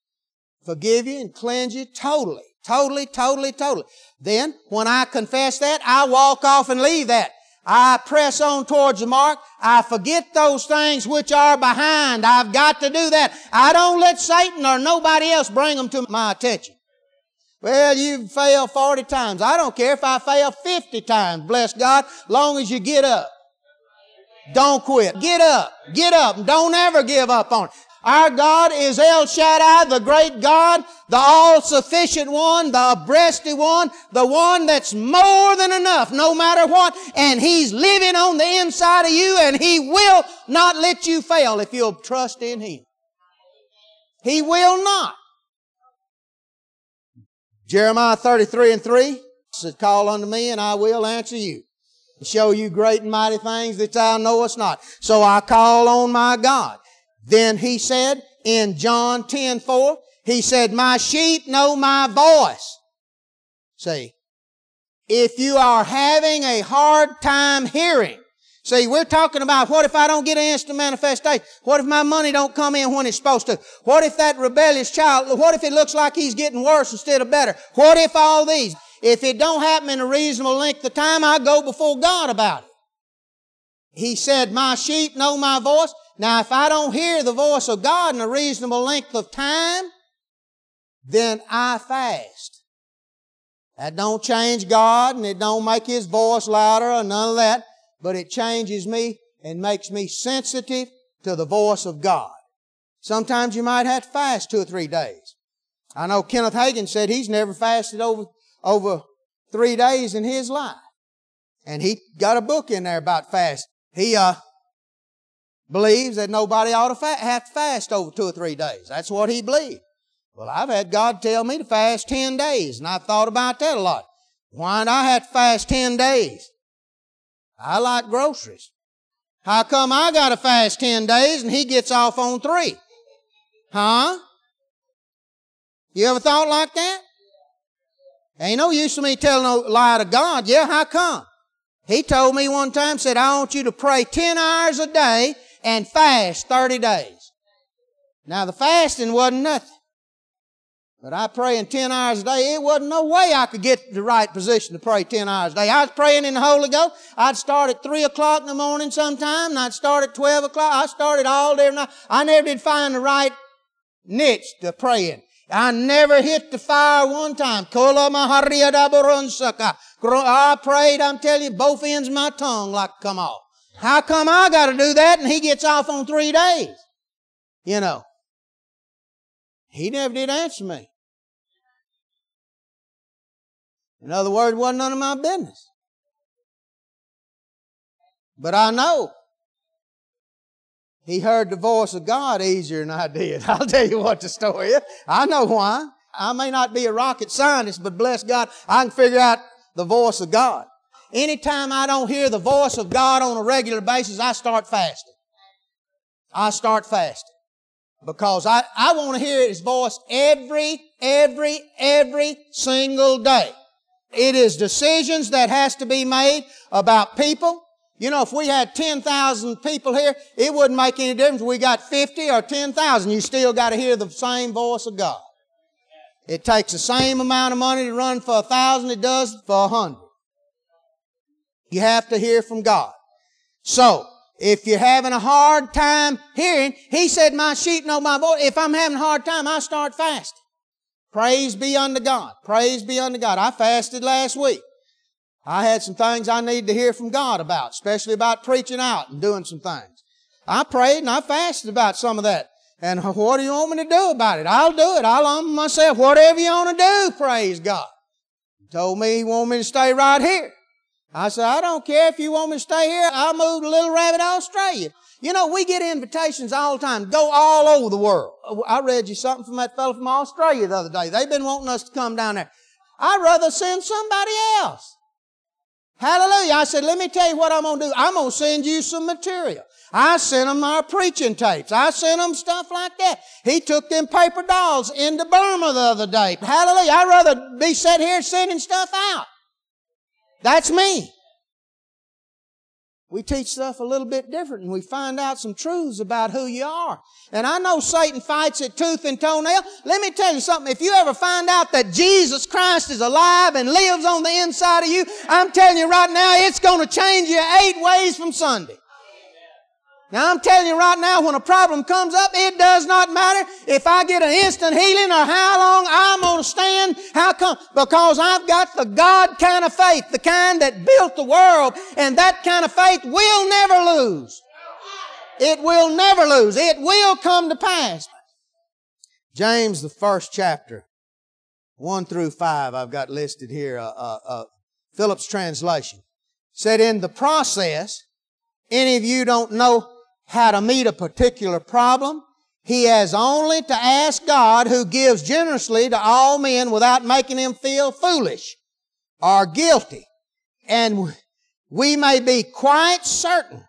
[0.65, 2.43] forgive you and cleanse you totally.
[2.65, 3.87] Totally, totally, totally.
[4.21, 7.33] Then, when I confess that, I walk off and leave that.
[7.65, 9.39] I press on towards the mark.
[9.61, 12.25] I forget those things which are behind.
[12.25, 13.33] I've got to do that.
[13.53, 16.75] I don't let Satan or nobody else bring them to my attention.
[17.63, 19.43] Well, you failed 40 times.
[19.43, 21.45] I don't care if I fail 50 times.
[21.45, 23.29] Bless God, long as you get up.
[24.55, 25.21] Don't quit.
[25.21, 25.73] Get up.
[25.95, 26.45] Get up.
[26.47, 27.71] Don't ever give up on it.
[28.03, 34.25] Our God is El Shaddai, the great God, the all-sufficient one, the breasted one, the
[34.25, 36.97] one that's more than enough no matter what.
[37.15, 41.61] And He's living on the inside of you and He will not let you fail
[41.61, 42.81] if you'll trust in Him.
[44.23, 45.15] He will not.
[47.67, 49.21] Jeremiah 33 and 3
[49.53, 51.63] says, Call unto me and I will answer you.
[52.19, 54.81] And show you great and mighty things that thou knowest not.
[55.01, 56.79] So I call on my God.
[57.25, 62.79] Then he said in John 10 4, he said, My sheep know my voice.
[63.77, 64.13] See,
[65.09, 68.21] if you are having a hard time hearing,
[68.63, 71.45] See, we're talking about what if I don't get an instant manifestation?
[71.63, 73.59] What if my money don't come in when it's supposed to?
[73.85, 77.31] What if that rebellious child, what if it looks like he's getting worse instead of
[77.31, 77.57] better?
[77.75, 78.77] What if all these?
[79.03, 82.65] If it don't happen in a reasonable length of time, I go before God about
[82.65, 82.71] it.
[83.93, 85.93] He said, my sheep know my voice.
[86.21, 89.85] Now, if I don't hear the voice of God in a reasonable length of time,
[91.05, 92.63] then I fast.
[93.77, 97.65] That don't change God and it don't make His voice louder or none of that
[98.03, 100.89] but it changes me and makes me sensitive
[101.23, 102.33] to the voice of God.
[103.01, 105.37] Sometimes you might have to fast two or three days.
[105.95, 108.27] I know Kenneth Hagin said he's never fasted over,
[108.63, 109.03] over
[109.51, 110.77] three days in his life.
[111.67, 113.67] And he got a book in there about fast.
[113.93, 114.35] He, uh,
[115.71, 118.89] believes that nobody ought to fa- have to fast over two or three days.
[118.89, 119.81] That's what he believed.
[120.35, 123.77] Well, I've had God tell me to fast 10 days, and I've thought about that
[123.77, 124.07] a lot.
[124.51, 126.51] Why do I have to fast 10 days?
[127.59, 128.71] I like groceries.
[129.43, 132.77] How come I got to fast 10 days and he gets off on three?
[133.73, 134.19] Huh?
[135.93, 137.01] You ever thought like that?
[138.41, 140.49] Ain't no use for me telling no lie to God.
[140.49, 141.25] Yeah, how come?
[141.87, 145.35] He told me one time, said, I want you to pray 10 hours a day
[145.65, 147.33] and fast 30 days.
[148.27, 149.77] Now the fasting wasn't nothing.
[151.03, 152.55] But I praying 10 hours a day.
[152.55, 155.57] It wasn't no way I could get the right position to pray 10 hours a
[155.57, 155.71] day.
[155.71, 156.95] I was praying in the Holy Ghost.
[157.17, 160.75] I'd start at 3 o'clock in the morning sometime, and I'd start at 12 o'clock.
[160.75, 161.71] I started all day.
[161.71, 161.89] Night.
[162.11, 163.33] I never did find the right
[164.05, 165.23] niche to pray in.
[165.51, 167.67] I never hit the fire one time.
[167.73, 168.45] I
[170.63, 173.41] prayed, I'm telling you, both ends of my tongue like come off.
[173.81, 176.77] How come I got to do that and he gets off on three days?
[177.65, 178.03] You know.
[179.71, 180.91] He never did answer me.
[184.03, 185.71] In other words, it wasn't none of my business.
[188.37, 189.13] But I know
[191.07, 193.45] he heard the voice of God easier than I did.
[193.49, 194.83] I'll tell you what the story is.
[195.09, 195.89] I know why.
[196.13, 199.39] I may not be a rocket scientist, but bless God, I can figure out
[199.75, 200.67] the voice of God.
[201.13, 205.15] Anytime I don't hear the voice of God on a regular basis, I start fasting.
[206.33, 207.35] I start fasting.
[208.05, 213.51] Because I, I want to hear His voice every, every, every single day.
[214.13, 217.63] It is decisions that has to be made about people.
[217.99, 221.43] You know, if we had 10,000 people here, it wouldn't make any difference.
[221.43, 223.11] We got 50 or 10,000.
[223.11, 225.21] You still got to hear the same voice of God.
[226.27, 229.65] It takes the same amount of money to run for a thousand it does for
[229.65, 230.10] a hundred.
[231.71, 232.93] You have to hear from God.
[233.63, 234.07] So,
[234.39, 238.43] if you're having a hard time hearing, He said, my sheep know my voice.
[238.43, 240.39] If I'm having a hard time, I start fasting.
[241.13, 242.35] Praise be unto God.
[242.45, 243.39] Praise be unto God.
[243.39, 244.61] I fasted last week.
[245.45, 249.11] I had some things I needed to hear from God about, especially about preaching out
[249.11, 250.05] and doing some things.
[250.47, 252.51] I prayed and I fasted about some of that.
[252.81, 254.47] And what do you want me to do about it?
[254.47, 255.05] I'll do it.
[255.05, 255.99] I'll humble myself.
[255.99, 257.89] Whatever you want to do, praise God.
[258.59, 260.53] He told me he wanted me to stay right here.
[261.13, 263.11] I said, I don't care if you want me to stay here.
[263.13, 264.91] I'll move to Little Rabbit, Australia.
[265.21, 267.11] You know, we get invitations all the time.
[267.11, 268.33] Go all over the world.
[268.67, 271.11] I read you something from that fellow from Australia the other day.
[271.11, 272.51] They've been wanting us to come down there.
[272.99, 274.97] I'd rather send somebody else.
[275.99, 276.55] Hallelujah.
[276.55, 277.93] I said, let me tell you what I'm going to do.
[277.95, 279.65] I'm going to send you some material.
[279.93, 281.73] I sent them our preaching tapes.
[281.73, 283.21] I sent them stuff like that.
[283.45, 286.39] He took them paper dolls into Burma the other day.
[286.41, 286.93] Hallelujah.
[286.93, 289.27] I'd rather be sitting here sending stuff out.
[290.43, 291.13] That's me.
[293.13, 296.47] We teach stuff a little bit different and we find out some truths about who
[296.47, 297.01] you are.
[297.33, 299.63] And I know Satan fights it tooth and toenail.
[299.85, 300.71] Let me tell you something.
[300.71, 304.85] If you ever find out that Jesus Christ is alive and lives on the inside
[304.85, 308.31] of you, I'm telling you right now, it's going to change you eight ways from
[308.31, 308.77] Sunday.
[310.13, 313.49] Now I'm telling you right now, when a problem comes up, it does not matter
[313.69, 316.97] if I get an instant healing or how long I'm going to stand.
[317.15, 317.57] How come?
[317.75, 322.19] Because I've got the God kind of faith, the kind that built the world, and
[322.19, 324.43] that kind of faith will never lose.
[325.39, 326.57] It will never lose.
[326.57, 328.09] It will come to pass.
[329.35, 330.87] James, the first chapter,
[331.77, 334.45] 1 through 5, I've got listed here, uh, uh, uh,
[334.95, 336.03] Phillips translation.
[336.53, 338.03] Said in the process,
[338.71, 339.89] any of you don't know
[340.31, 342.23] how to meet a particular problem.
[342.63, 347.53] He has only to ask God who gives generously to all men without making them
[347.53, 348.57] feel foolish
[349.21, 350.07] or guilty.
[350.69, 351.13] And
[351.69, 353.65] we may be quite certain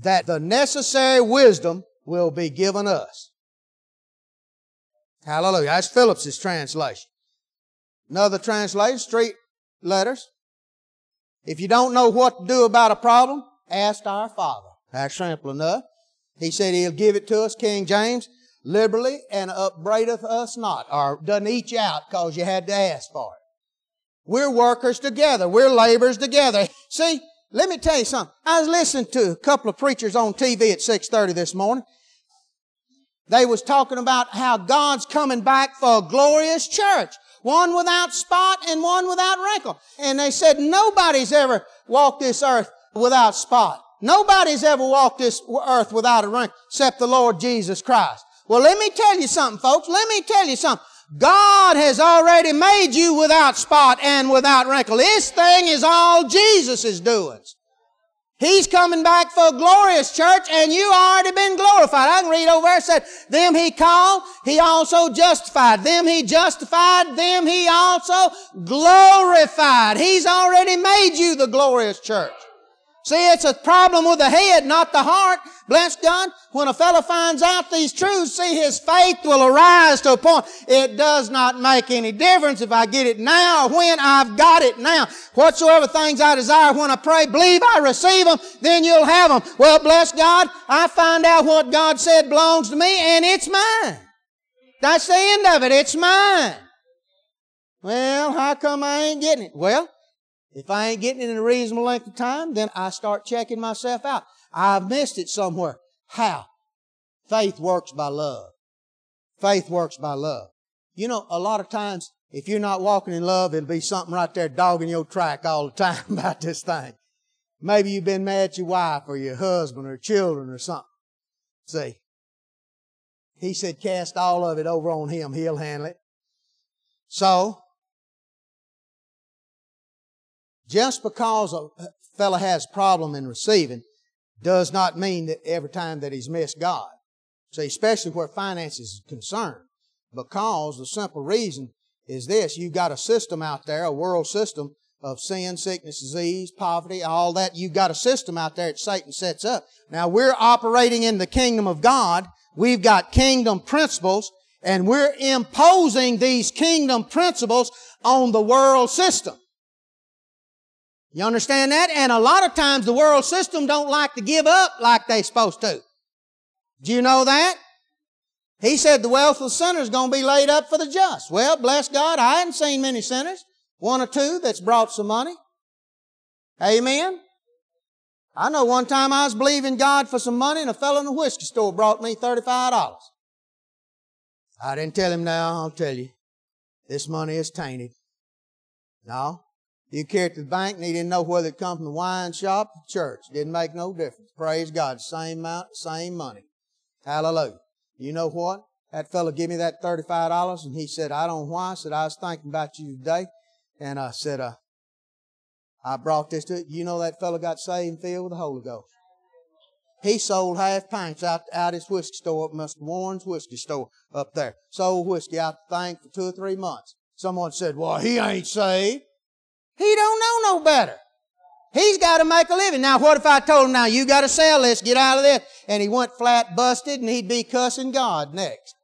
[0.00, 3.30] that the necessary wisdom will be given us.
[5.26, 5.66] Hallelujah.
[5.66, 7.10] That's Phillips's translation.
[8.08, 9.34] Another translation, street
[9.82, 10.28] letters.
[11.44, 14.73] If you don't know what to do about a problem, ask our Father.
[14.94, 15.82] That's simple enough.
[16.38, 18.28] He said he'll give it to us, King James,
[18.64, 23.10] liberally and upbraideth us not, or doesn't eat you out because you had to ask
[23.12, 23.40] for it.
[24.24, 25.48] We're workers together.
[25.48, 26.68] We're laborers together.
[26.90, 28.32] See, let me tell you something.
[28.46, 31.84] I was listening to a couple of preachers on TV at 6.30 this morning.
[33.26, 37.14] They was talking about how God's coming back for a glorious church.
[37.42, 39.80] One without spot and one without wrinkle.
[39.98, 43.83] And they said nobody's ever walked this earth without spot.
[44.04, 48.22] Nobody's ever walked this earth without a ring except the Lord Jesus Christ.
[48.46, 49.88] Well, let me tell you something, folks.
[49.88, 50.84] Let me tell you something.
[51.16, 54.98] God has already made you without spot and without wrinkle.
[54.98, 57.56] This thing is all Jesus' doings.
[58.36, 62.10] He's coming back for a glorious church and you already been glorified.
[62.10, 65.82] I can read over there, said, them he called, he also justified.
[65.82, 69.96] Them he justified, them he also glorified.
[69.96, 72.32] He's already made you the glorious church.
[73.04, 75.38] See, it's a problem with the head, not the heart.
[75.68, 76.30] Bless God.
[76.52, 80.46] When a fellow finds out these truths, see, his faith will arise to a point.
[80.66, 84.62] It does not make any difference if I get it now or when I've got
[84.62, 85.06] it now.
[85.34, 89.54] Whatsoever things I desire when I pray, believe I receive them, then you'll have them.
[89.58, 90.48] Well, bless God.
[90.66, 93.98] I find out what God said belongs to me and it's mine.
[94.80, 95.72] That's the end of it.
[95.72, 96.54] It's mine.
[97.82, 99.52] Well, how come I ain't getting it?
[99.54, 99.90] Well,
[100.54, 103.60] if I ain't getting it in a reasonable length of time, then I start checking
[103.60, 104.24] myself out.
[104.52, 105.78] I've missed it somewhere.
[106.08, 106.46] How?
[107.28, 108.50] Faith works by love.
[109.40, 110.48] Faith works by love.
[110.94, 114.14] You know, a lot of times, if you're not walking in love, it'll be something
[114.14, 116.92] right there dogging your track all the time about this thing.
[117.60, 120.84] Maybe you've been mad at your wife or your husband or children or something.
[121.66, 121.96] See,
[123.38, 125.32] he said, cast all of it over on him.
[125.32, 125.96] He'll handle it.
[127.08, 127.63] So,
[130.68, 131.68] just because a
[132.16, 133.82] fellow has a problem in receiving
[134.42, 136.88] does not mean that every time that he's missed God.
[137.52, 139.62] See, especially where finances is concerned.
[140.14, 141.70] Because the simple reason
[142.06, 146.50] is this, you've got a system out there, a world system of sin, sickness, disease,
[146.50, 147.54] poverty, all that.
[147.54, 149.64] You've got a system out there that Satan sets up.
[149.90, 152.26] Now we're operating in the kingdom of God.
[152.56, 154.30] We've got kingdom principles
[154.62, 157.70] and we're imposing these kingdom principles
[158.02, 159.34] on the world system.
[161.14, 161.90] You understand that?
[161.90, 165.22] And a lot of times the world system don't like to give up like they
[165.22, 165.80] supposed to.
[166.82, 167.54] Do you know that?
[168.60, 171.30] He said the wealth of sinners is going to be laid up for the just.
[171.30, 173.44] Well, bless God, I hadn't seen many sinners.
[173.78, 175.34] One or two that's brought some money.
[176.60, 177.20] Amen.
[178.34, 181.04] I know one time I was believing God for some money and a fellow in
[181.04, 182.96] the whiskey store brought me $35.
[184.64, 186.08] I didn't tell him now, I'll tell you.
[186.88, 187.92] This money is tainted.
[189.06, 189.44] No.
[189.90, 191.92] You carried it to the bank and he didn't know whether it come from the
[191.92, 193.20] wine shop or church.
[193.32, 194.30] Didn't make no difference.
[194.36, 195.00] Praise God.
[195.00, 196.44] Same amount, same money.
[197.04, 197.58] Hallelujah.
[197.98, 198.62] You know what?
[198.92, 201.72] That fellow gave me that $35 and he said, I don't know why.
[201.72, 203.26] I said, I was thinking about you today.
[203.80, 204.54] And I said, uh,
[205.84, 206.84] I brought this to you.
[206.84, 208.86] know that fellow got saved and filled with the Holy Ghost.
[210.02, 212.80] He sold half pints out, out his whiskey store up Mr.
[212.80, 214.54] Warren's whiskey store up there.
[214.70, 216.94] Sold whiskey out the thing for two or three months.
[217.16, 219.02] Someone said, well, he ain't saved.
[219.76, 220.96] He don't know no better.
[221.72, 222.80] He's got to make a living.
[222.80, 225.24] Now, what if I told him, now you got to sell this, get out of
[225.24, 228.74] this, and he went flat busted and he'd be cussing God next.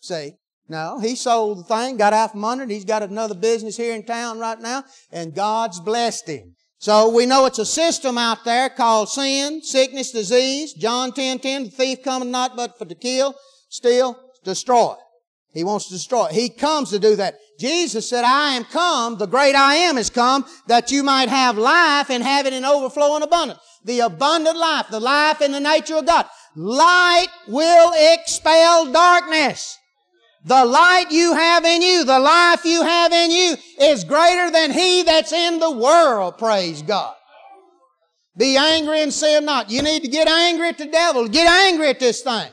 [0.00, 0.32] See?
[0.68, 2.70] No, he sold the thing, got out from under it.
[2.70, 6.56] He's got another business here in town right now, and God's blessed him.
[6.78, 10.72] So we know it's a system out there called sin, sickness, disease.
[10.72, 13.34] John 10, 10, the thief cometh not but for to kill,
[13.68, 14.94] steal, destroy.
[15.54, 16.26] He wants to destroy.
[16.26, 17.38] He comes to do that.
[17.58, 21.56] Jesus said, I am come, the great I am is come, that you might have
[21.56, 23.60] life and have it in overflow and abundance.
[23.84, 26.26] The abundant life, the life in the nature of God.
[26.56, 29.78] Light will expel darkness.
[30.44, 34.72] The light you have in you, the life you have in you is greater than
[34.72, 37.14] he that's in the world, praise God.
[38.36, 39.70] Be angry and sin not.
[39.70, 41.28] You need to get angry at the devil.
[41.28, 42.50] Get angry at this thing.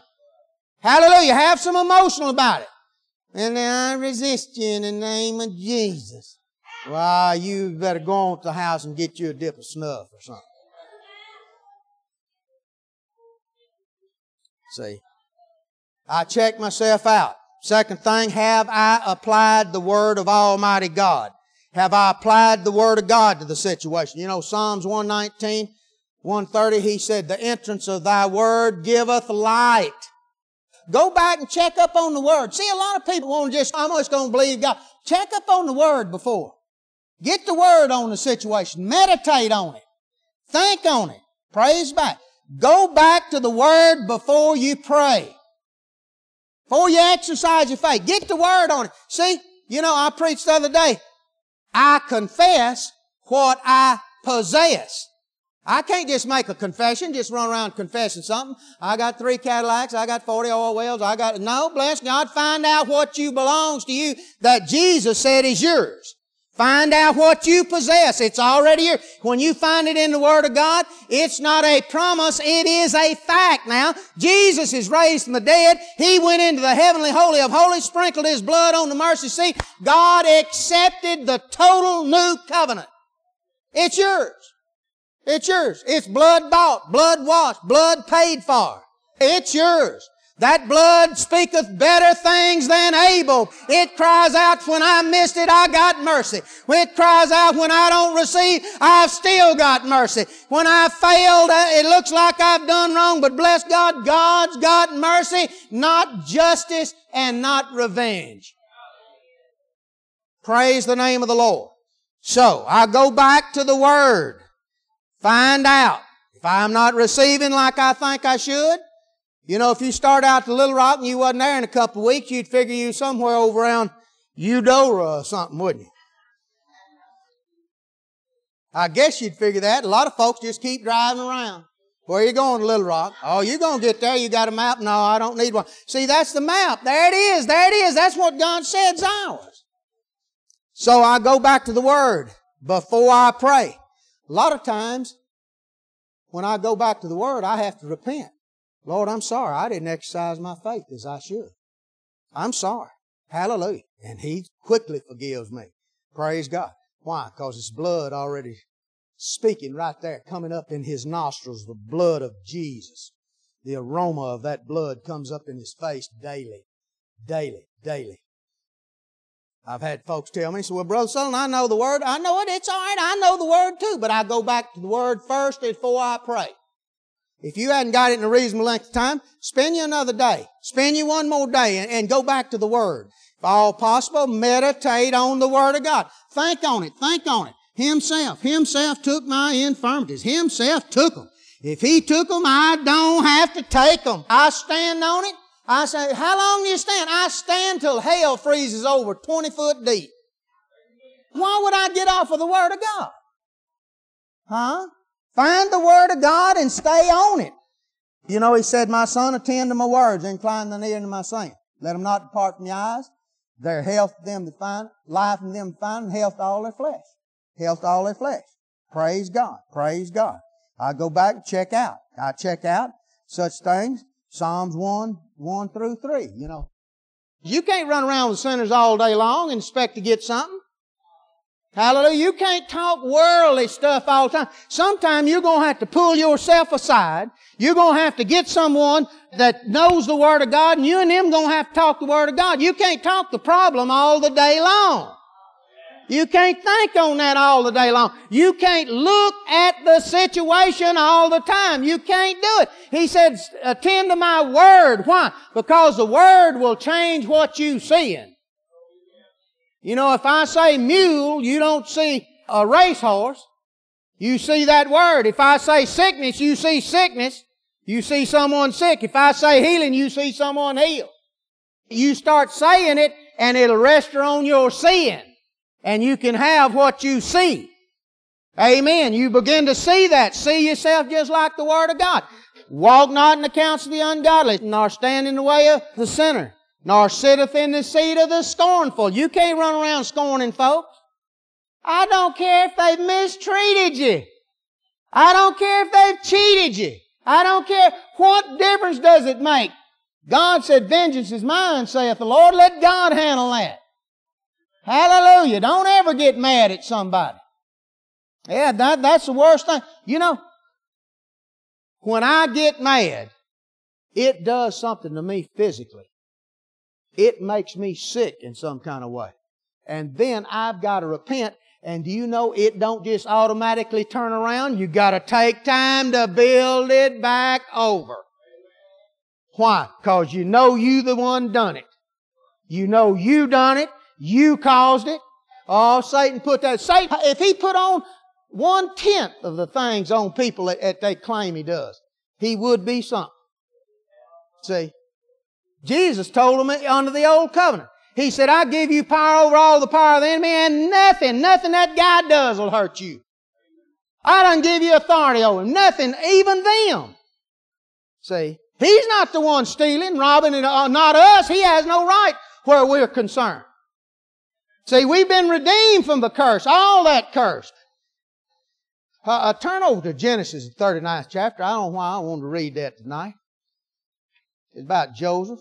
[0.80, 1.34] Hallelujah.
[1.34, 2.68] Have some emotional about it.
[3.34, 6.40] And I resist you in the name of Jesus.
[6.90, 10.08] Well, you better go on to the house and get you a dip of snuff
[10.12, 10.44] or something.
[14.72, 15.00] See,
[16.08, 17.36] I check myself out.
[17.62, 21.32] Second thing, have I applied the Word of Almighty God?
[21.74, 24.20] Have I applied the Word of God to the situation?
[24.20, 25.70] You know, Psalms 119,
[26.22, 29.92] 130, he said, The entrance of thy Word giveth light.
[30.90, 32.54] Go back and check up on the Word.
[32.54, 34.78] See, a lot of people won't just, I'm just going to believe God.
[35.06, 36.54] Check up on the Word before.
[37.22, 38.88] Get the Word on the situation.
[38.88, 39.84] Meditate on it.
[40.50, 41.22] Think on it.
[41.54, 42.20] Praise back.
[42.58, 45.36] Go back to the Word before you pray.
[46.72, 48.92] Before you exercise your faith, get the word on it.
[49.10, 51.02] See, you know, I preached the other day.
[51.74, 55.06] I confess what I possess.
[55.66, 58.56] I can't just make a confession, just run around confessing something.
[58.80, 62.66] I got three Cadillacs, I got 40 oil wells, I got, no, bless God, find
[62.66, 66.16] out what you belongs to you that Jesus said is yours.
[66.54, 68.20] Find out what you possess.
[68.20, 69.00] It's already here.
[69.22, 72.94] When you find it in the Word of God, it's not a promise, it is
[72.94, 73.94] a fact now.
[74.18, 75.80] Jesus is raised from the dead.
[75.98, 79.62] He went into the heavenly holy of holies, sprinkled His blood on the mercy seat.
[79.82, 82.90] God accepted the total new covenant.
[83.74, 84.34] It's yours.
[85.26, 85.84] It's yours.
[85.88, 88.82] It's blood bought, blood washed, blood paid for.
[89.20, 90.10] It's yours.
[90.42, 93.54] That blood speaketh better things than Abel.
[93.70, 96.42] It cries out when I missed it, I got mercy.
[96.68, 100.26] It cries out when I don't receive, I've still got mercy.
[100.50, 104.96] When I failed, uh, it looks like I've done wrong, but bless God, God's got
[104.96, 108.56] mercy, not justice and not revenge.
[110.44, 111.70] Praise the name of the Lord.
[112.22, 114.42] So, I go back to the Word.
[115.22, 116.02] Find out.
[116.34, 118.80] If I'm not receiving like I think I should,
[119.46, 121.68] you know, if you start out to Little Rock and you wasn't there in a
[121.68, 123.92] couple of weeks, you'd figure you somewhere over around
[124.36, 125.92] Eudora or something, wouldn't you?
[128.74, 129.84] I guess you'd figure that.
[129.84, 131.66] A lot of folks just keep driving around.
[132.06, 133.14] Where you going, to Little Rock?
[133.24, 134.16] Oh, you're going to get there.
[134.16, 134.80] You got a map?
[134.80, 135.66] No, I don't need one.
[135.88, 136.84] See, that's the map.
[136.84, 137.46] There it is.
[137.46, 137.96] There it is.
[137.96, 139.64] That's what God said's ours.
[140.74, 142.32] So I go back to the Word
[142.66, 143.78] before I pray.
[144.32, 145.18] A lot of times,
[146.30, 148.30] when I go back to the Word, I have to repent.
[148.86, 149.54] Lord, I'm sorry.
[149.54, 151.50] I didn't exercise my faith as I should.
[152.34, 152.92] I'm sorry.
[153.28, 153.82] Hallelujah.
[154.02, 155.66] And He quickly forgives me.
[156.16, 156.72] Praise God.
[157.02, 157.28] Why?
[157.36, 158.56] Because His blood already
[159.18, 163.12] speaking right there, coming up in His nostrils, the blood of Jesus.
[163.66, 166.62] The aroma of that blood comes up in His face daily,
[167.28, 168.22] daily, daily.
[169.66, 172.02] I've had folks tell me, so well, Brother Sutherlin, I know the Word.
[172.04, 172.50] I know it.
[172.50, 172.96] It's all right.
[173.00, 173.98] I know the Word too.
[174.00, 176.48] But I go back to the Word first before I pray.
[177.42, 180.46] If you hadn't got it in a reasonable length of time, spend you another day.
[180.62, 183.08] Spend you one more day and, and go back to the Word.
[183.38, 186.08] If all possible, meditate on the Word of God.
[186.34, 186.94] Think on it.
[187.00, 187.54] Think on it.
[187.76, 188.42] Himself.
[188.42, 190.24] Himself took my infirmities.
[190.24, 191.30] Himself took them.
[191.64, 194.26] If He took them, I don't have to take them.
[194.30, 195.36] I stand on it.
[195.68, 197.10] I say, how long do you stand?
[197.10, 200.10] I stand till hell freezes over 20 foot deep.
[201.34, 203.12] Why would I get off of the Word of God?
[204.50, 204.88] Huh?
[205.36, 207.54] Find the Word of God and stay on it.
[208.28, 211.22] You know, he said, My son, attend to my words, incline the ear to my
[211.22, 211.54] saying.
[211.80, 213.10] Let them not depart from your eyes.
[213.60, 216.64] Their health to them to find, life in them to find, and health to all
[216.64, 217.02] their flesh.
[217.58, 218.44] Health to all their flesh.
[218.92, 219.60] Praise God.
[219.72, 220.40] Praise God.
[220.80, 221.98] I go back and check out.
[222.22, 222.90] I check out
[223.28, 224.04] such things.
[224.30, 226.70] Psalms 1, 1 through 3, you know.
[227.44, 230.60] You can't run around with sinners all day long and expect to get something.
[231.74, 232.18] Hallelujah.
[232.18, 234.48] You can't talk worldly stuff all the time.
[234.68, 237.30] Sometime you're going to have to pull yourself aside.
[237.58, 241.00] You're going to have to get someone that knows the Word of God and you
[241.00, 242.62] and them going to have to talk the Word of God.
[242.62, 245.16] You can't talk the problem all the day long.
[246.08, 248.12] You can't think on that all the day long.
[248.30, 251.84] You can't look at the situation all the time.
[251.84, 252.70] You can't do it.
[252.92, 255.06] He said, attend to my Word.
[255.06, 255.32] Why?
[255.54, 258.36] Because the Word will change what you seeing.
[259.82, 263.44] You know, if I say mule, you don't see a racehorse.
[264.18, 265.26] You see that word.
[265.26, 267.44] If I say sickness, you see sickness.
[267.86, 269.04] You see someone sick.
[269.04, 271.10] If I say healing, you see someone healed.
[271.90, 275.31] You start saying it and it'll rest on your seeing.
[275.84, 277.70] And you can have what you see.
[278.60, 279.14] Amen.
[279.14, 280.36] You begin to see that.
[280.36, 282.24] See yourself just like the Word of God.
[282.70, 286.06] Walk not in the counsel of the ungodly, nor stand in the way of the
[286.06, 286.54] sinner,
[286.84, 289.10] nor sitteth in the seat of the scornful.
[289.10, 290.96] You can't run around scorning folks.
[291.84, 294.24] I don't care if they've mistreated you.
[295.12, 296.96] I don't care if they've cheated you.
[297.26, 297.92] I don't care.
[298.18, 299.72] What difference does it make?
[300.30, 302.56] God said, vengeance is mine, saith the Lord.
[302.56, 303.81] Let God handle that.
[304.84, 305.60] Hallelujah.
[305.60, 307.38] Don't ever get mad at somebody.
[308.50, 309.82] Yeah, that, that's the worst thing.
[310.06, 310.40] You know,
[312.00, 313.30] when I get mad,
[314.16, 316.06] it does something to me physically.
[317.14, 319.32] It makes me sick in some kind of way.
[319.86, 321.56] And then I've got to repent.
[321.84, 324.80] And do you know it don't just automatically turn around?
[324.80, 328.16] You got to take time to build it back over.
[329.56, 329.90] Why?
[330.04, 331.86] Cause you know you the one done it.
[332.68, 333.90] You know you done it.
[334.24, 335.20] You caused it.
[335.68, 336.80] Oh, Satan put that.
[336.80, 338.04] Satan, if he put on
[338.50, 342.00] one tenth of the things on people that, that they claim he does,
[342.38, 343.32] he would be something.
[344.62, 344.92] See?
[345.84, 347.90] Jesus told them under the old covenant.
[348.16, 351.42] He said, I give you power over all the power of the enemy, and nothing,
[351.42, 353.22] nothing that guy does will hurt you.
[354.24, 355.74] I don't give you authority over him.
[355.74, 357.16] Nothing, even them.
[358.22, 358.60] See?
[358.78, 361.48] He's not the one stealing, robbing, and uh, not us.
[361.48, 363.64] He has no right where we're concerned.
[364.86, 367.72] See, we've been redeemed from the curse, all that curse.
[369.26, 371.64] Uh, uh, turn over to Genesis, the 39th chapter.
[371.64, 373.36] I don't know why I wanted to read that tonight.
[374.74, 375.60] It's about Joseph.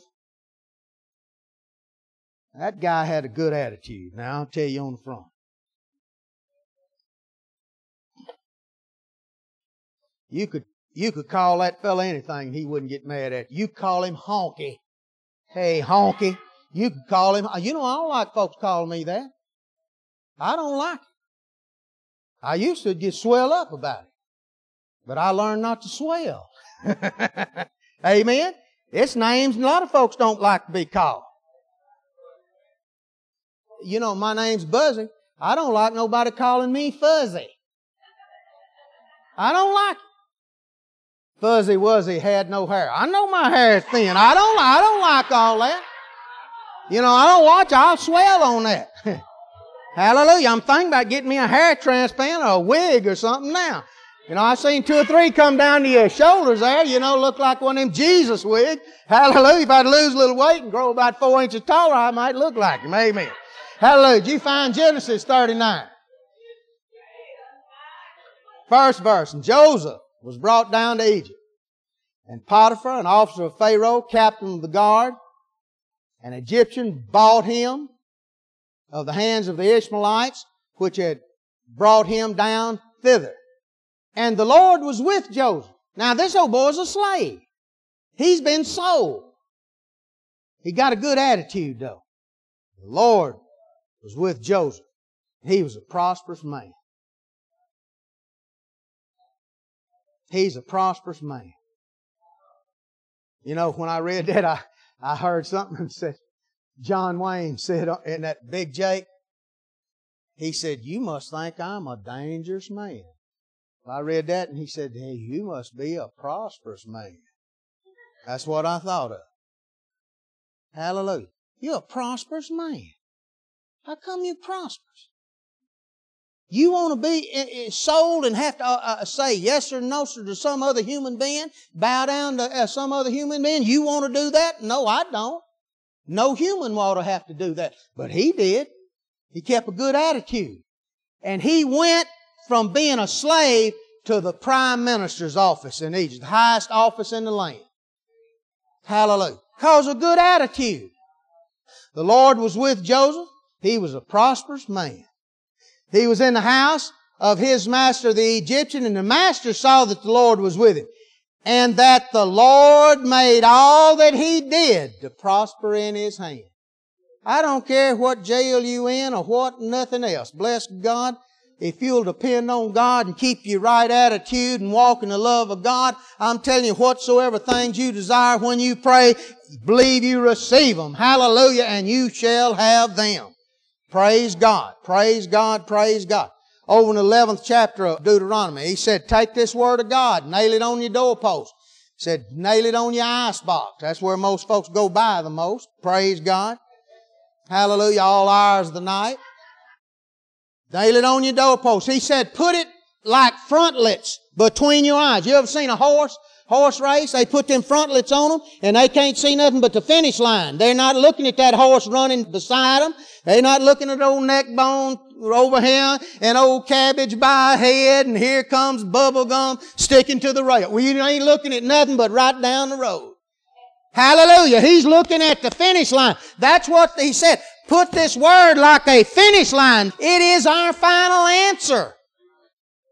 [2.59, 4.15] That guy had a good attitude.
[4.15, 5.27] Now, I'll tell you on the front.
[10.31, 13.51] You could, you could call that fella anything and he wouldn't get mad at.
[13.51, 13.59] you.
[13.59, 14.77] You call him honky.
[15.49, 16.39] Hey, honky.
[16.73, 19.29] You could call him, you know, I don't like folks calling me that.
[20.39, 21.07] I don't like it.
[22.43, 24.11] I used to get swell up about it.
[25.07, 26.49] But I learned not to swell.
[28.07, 28.55] Amen?
[28.93, 31.23] It's names a lot of folks don't like to be called.
[33.85, 35.09] You know, my name's Buzzy.
[35.41, 37.49] I don't like nobody calling me Fuzzy.
[39.37, 40.03] I don't like it.
[41.41, 42.91] Fuzzy Wuzzy had no hair.
[42.93, 44.17] I know my hair is thin.
[44.17, 45.83] I don't, I don't like all that.
[46.91, 48.91] You know, I don't watch, I'll swell on that.
[49.95, 50.49] Hallelujah.
[50.49, 53.85] I'm thinking about getting me a hair transplant or a wig or something now.
[54.29, 57.19] You know, I've seen two or three come down to your shoulders there, you know,
[57.19, 58.81] look like one of them Jesus wigs.
[59.07, 59.63] Hallelujah.
[59.63, 62.55] If I'd lose a little weight and grow about four inches taller, I might look
[62.57, 62.95] like him.
[62.95, 63.31] Amen.
[63.79, 64.23] Hallelujah.
[64.25, 65.85] You find Genesis 39?
[68.69, 69.35] First verse.
[69.35, 71.39] And Joseph was brought down to Egypt.
[72.29, 75.15] And Potiphar, an officer of Pharaoh, captain of the guard,
[76.23, 77.89] an Egyptian, bought him
[78.93, 80.45] of the hands of the Ishmaelites,
[80.75, 81.21] which had
[81.69, 83.35] brought him down thither.
[84.15, 85.71] And the Lord was with Joseph.
[85.97, 87.41] Now this old boy's a slave.
[88.17, 89.25] He's been sold.
[90.63, 92.03] He got a good attitude though.
[92.81, 93.37] The Lord
[94.03, 94.85] was with Joseph.
[95.45, 96.73] He was a prosperous man.
[100.31, 101.53] He's a prosperous man.
[103.43, 104.61] You know, when I read that, I,
[105.03, 106.17] I heard something said,
[106.81, 109.07] John Wayne said in that Big Jake,
[110.37, 113.03] he said, You must think I'm a dangerous man.
[113.87, 117.19] I read that and he said, Hey, you must be a prosperous man.
[118.27, 119.21] That's what I thought of.
[120.73, 121.27] Hallelujah.
[121.59, 122.91] You're a prosperous man.
[123.85, 125.10] How come you're prosperous?
[126.53, 130.35] You want to be sold and have to uh, uh, say yes or no to
[130.35, 133.63] some other human being, bow down to uh, some other human being?
[133.63, 134.61] You want to do that?
[134.61, 135.41] No, I don't.
[136.09, 137.75] No human ought to have to do that.
[137.97, 138.67] But he did.
[139.31, 140.59] He kept a good attitude.
[141.23, 142.09] And he went
[142.49, 143.73] from being a slave
[144.07, 147.61] to the prime minister's office in Egypt, the highest office in the land.
[148.85, 149.39] Hallelujah.
[149.61, 150.91] Cause a good attitude.
[151.95, 153.29] The Lord was with Joseph.
[153.61, 155.05] He was a prosperous man.
[155.93, 160.03] He was in the house of his master, the Egyptian, and the master saw that
[160.03, 160.87] the Lord was with him
[161.45, 166.43] and that the Lord made all that he did to prosper in his hand.
[167.25, 170.31] I don't care what jail you in or what, nothing else.
[170.31, 171.17] Bless God.
[171.59, 175.51] If you'll depend on God and keep your right attitude and walk in the love
[175.51, 179.15] of God, I'm telling you whatsoever things you desire when you pray,
[179.67, 180.95] believe you receive them.
[180.95, 181.65] Hallelujah.
[181.65, 183.35] And you shall have them.
[183.91, 184.75] Praise God.
[184.85, 185.67] Praise God.
[185.67, 186.31] Praise God.
[186.71, 188.65] over in the 11th chapter of Deuteronomy.
[188.65, 191.53] He said, take this word of God, nail it on your doorpost.
[191.97, 193.75] He said, nail it on your ice box.
[193.81, 195.69] That's where most folks go by the most.
[195.83, 196.59] Praise God.
[197.49, 199.17] Hallelujah, all hours of the night.
[200.73, 201.91] Nail it on your doorpost.
[201.91, 202.69] He said, put it
[203.05, 205.27] like frontlets between your eyes.
[205.27, 206.17] You ever seen a horse?
[206.51, 209.81] Horse race, they put them frontlets on them and they can't see nothing but the
[209.81, 210.59] finish line.
[210.59, 212.93] They're not looking at that horse running beside them.
[213.25, 218.19] They're not looking at old neck bone over here and old cabbage by head and
[218.19, 220.73] here comes bubble gum sticking to the rail.
[220.73, 223.15] Well, you ain't looking at nothing but right down the road.
[223.93, 224.61] Hallelujah.
[224.61, 226.17] He's looking at the finish line.
[226.41, 227.41] That's what he said.
[227.69, 229.93] Put this word like a finish line.
[230.01, 231.95] It is our final answer.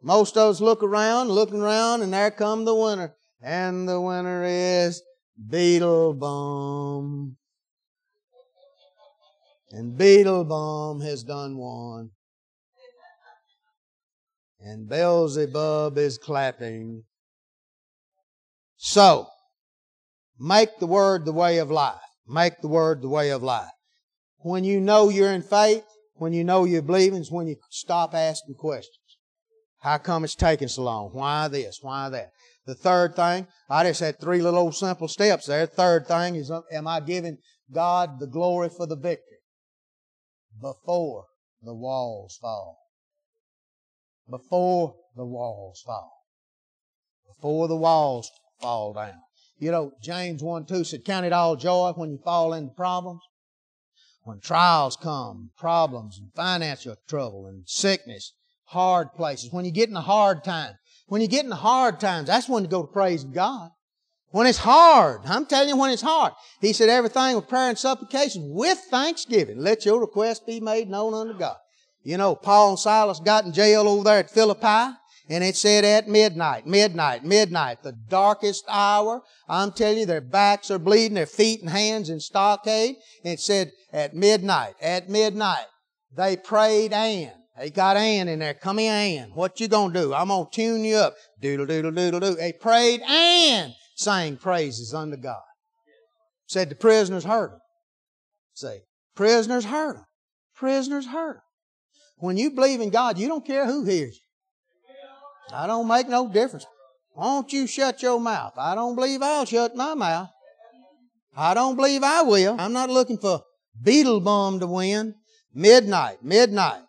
[0.01, 3.17] Most of us look around, looking around, and there come the winner.
[3.41, 5.03] And the winner is
[5.49, 7.35] Beelzebub.
[9.71, 12.11] And Beelzebub has done one.
[14.61, 17.05] And Beelzebub is clapping.
[18.77, 19.29] So,
[20.39, 22.01] make the word the way of life.
[22.27, 23.71] Make the word the way of life.
[24.39, 25.85] When you know you're in faith,
[26.15, 28.99] when you know you're believing, is when you stop asking questions.
[29.81, 31.11] How come it's taking so long?
[31.13, 31.79] Why this?
[31.81, 32.33] Why that?
[32.69, 35.65] The third thing, I just had three little old simple steps there.
[35.65, 37.39] Third thing is, uh, am I giving
[37.73, 39.39] God the glory for the victory?
[40.61, 41.25] Before
[41.63, 42.79] the walls fall.
[44.29, 46.13] Before the walls fall.
[47.27, 49.23] Before the walls fall down.
[49.59, 53.23] You know, James 1 2 said, Count it all joy when you fall into problems
[54.25, 58.35] when trials come, problems and financial trouble and sickness,
[58.67, 60.75] hard places, when you get in a hard time,
[61.09, 63.71] when you get in the hard times, that's when to go to praise God.
[64.31, 66.35] When it's hard, I'm telling you when it's hard.
[66.61, 69.59] He said everything with prayer and supplication with thanksgiving.
[69.59, 71.57] Let your request be made known unto God.
[72.03, 74.95] You know, Paul and Silas got in jail over there at Philippi.
[75.31, 79.23] And it said at midnight, midnight, midnight, the darkest hour.
[79.47, 82.97] I'm telling you, their backs are bleeding, their feet and hands in stockade.
[83.25, 85.67] And it said at midnight, at midnight,
[86.17, 87.33] they prayed Ann.
[87.59, 88.55] They got Ann in there.
[88.55, 89.31] Come here, Ann.
[89.35, 90.15] What you gonna do?
[90.15, 91.15] I'm gonna tune you up.
[91.41, 92.37] Doodle, doodle, doodle, doodle.
[92.37, 95.43] They prayed and sang praises unto God.
[96.47, 97.59] Said the prisoners heard them.
[98.55, 98.83] Say,
[99.15, 100.05] prisoners heard them.
[100.55, 101.43] Prisoners heard them.
[102.19, 105.57] When you believe in God, you don't care who hears you.
[105.57, 106.67] I don't make no difference.
[107.15, 108.53] Won't you shut your mouth?
[108.57, 110.29] I don't believe I'll shut my mouth.
[111.37, 112.57] I don't believe I will.
[112.59, 113.43] I'm not looking for
[113.81, 115.15] Beelzebub to win.
[115.55, 116.83] Midnight, midnight.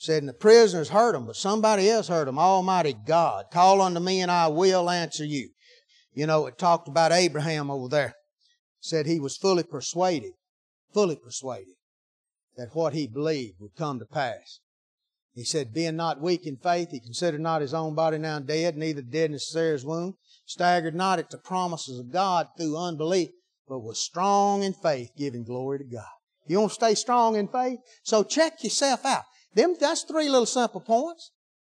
[0.00, 2.38] Said, and the prisoners heard them, but somebody else heard them.
[2.38, 5.50] Almighty God, call unto me and I will answer you.
[6.14, 8.14] You know, it talked about Abraham over there.
[8.80, 10.32] Said he was fully persuaded,
[10.94, 11.74] fully persuaded
[12.56, 14.60] that what he believed would come to pass.
[15.34, 18.78] He said, being not weak in faith, he considered not his own body now dead,
[18.78, 20.14] neither the deadness of Sarah's womb,
[20.46, 23.28] staggered not at the promises of God through unbelief,
[23.68, 26.08] but was strong in faith, giving glory to God.
[26.46, 27.80] You want to stay strong in faith?
[28.02, 29.24] So check yourself out.
[29.54, 31.32] Them, that's three little simple points.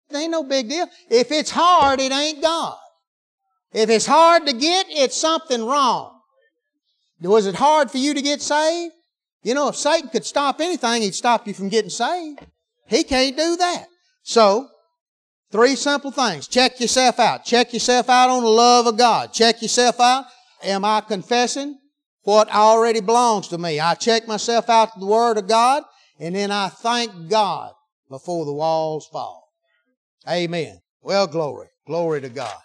[0.09, 0.87] It ain't no big deal.
[1.09, 2.77] If it's hard, it ain't God.
[3.73, 6.19] If it's hard to get, it's something wrong.
[7.21, 8.93] Was it hard for you to get saved?
[9.43, 12.39] You know, if Satan could stop anything, he'd stop you from getting saved.
[12.87, 13.85] He can't do that.
[14.23, 14.67] So,
[15.51, 16.47] three simple things.
[16.47, 17.45] Check yourself out.
[17.45, 19.33] Check yourself out on the love of God.
[19.33, 20.25] Check yourself out.
[20.63, 21.77] Am I confessing
[22.23, 23.79] what already belongs to me?
[23.79, 25.83] I check myself out to the Word of God,
[26.19, 27.73] and then I thank God
[28.09, 29.49] before the walls fall.
[30.29, 30.79] Amen.
[31.01, 31.67] Well, glory.
[31.85, 32.57] Glory to God.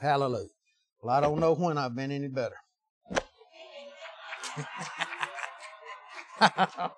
[0.00, 0.48] Hallelujah.
[1.02, 2.56] Well, I don't know when I've been any better.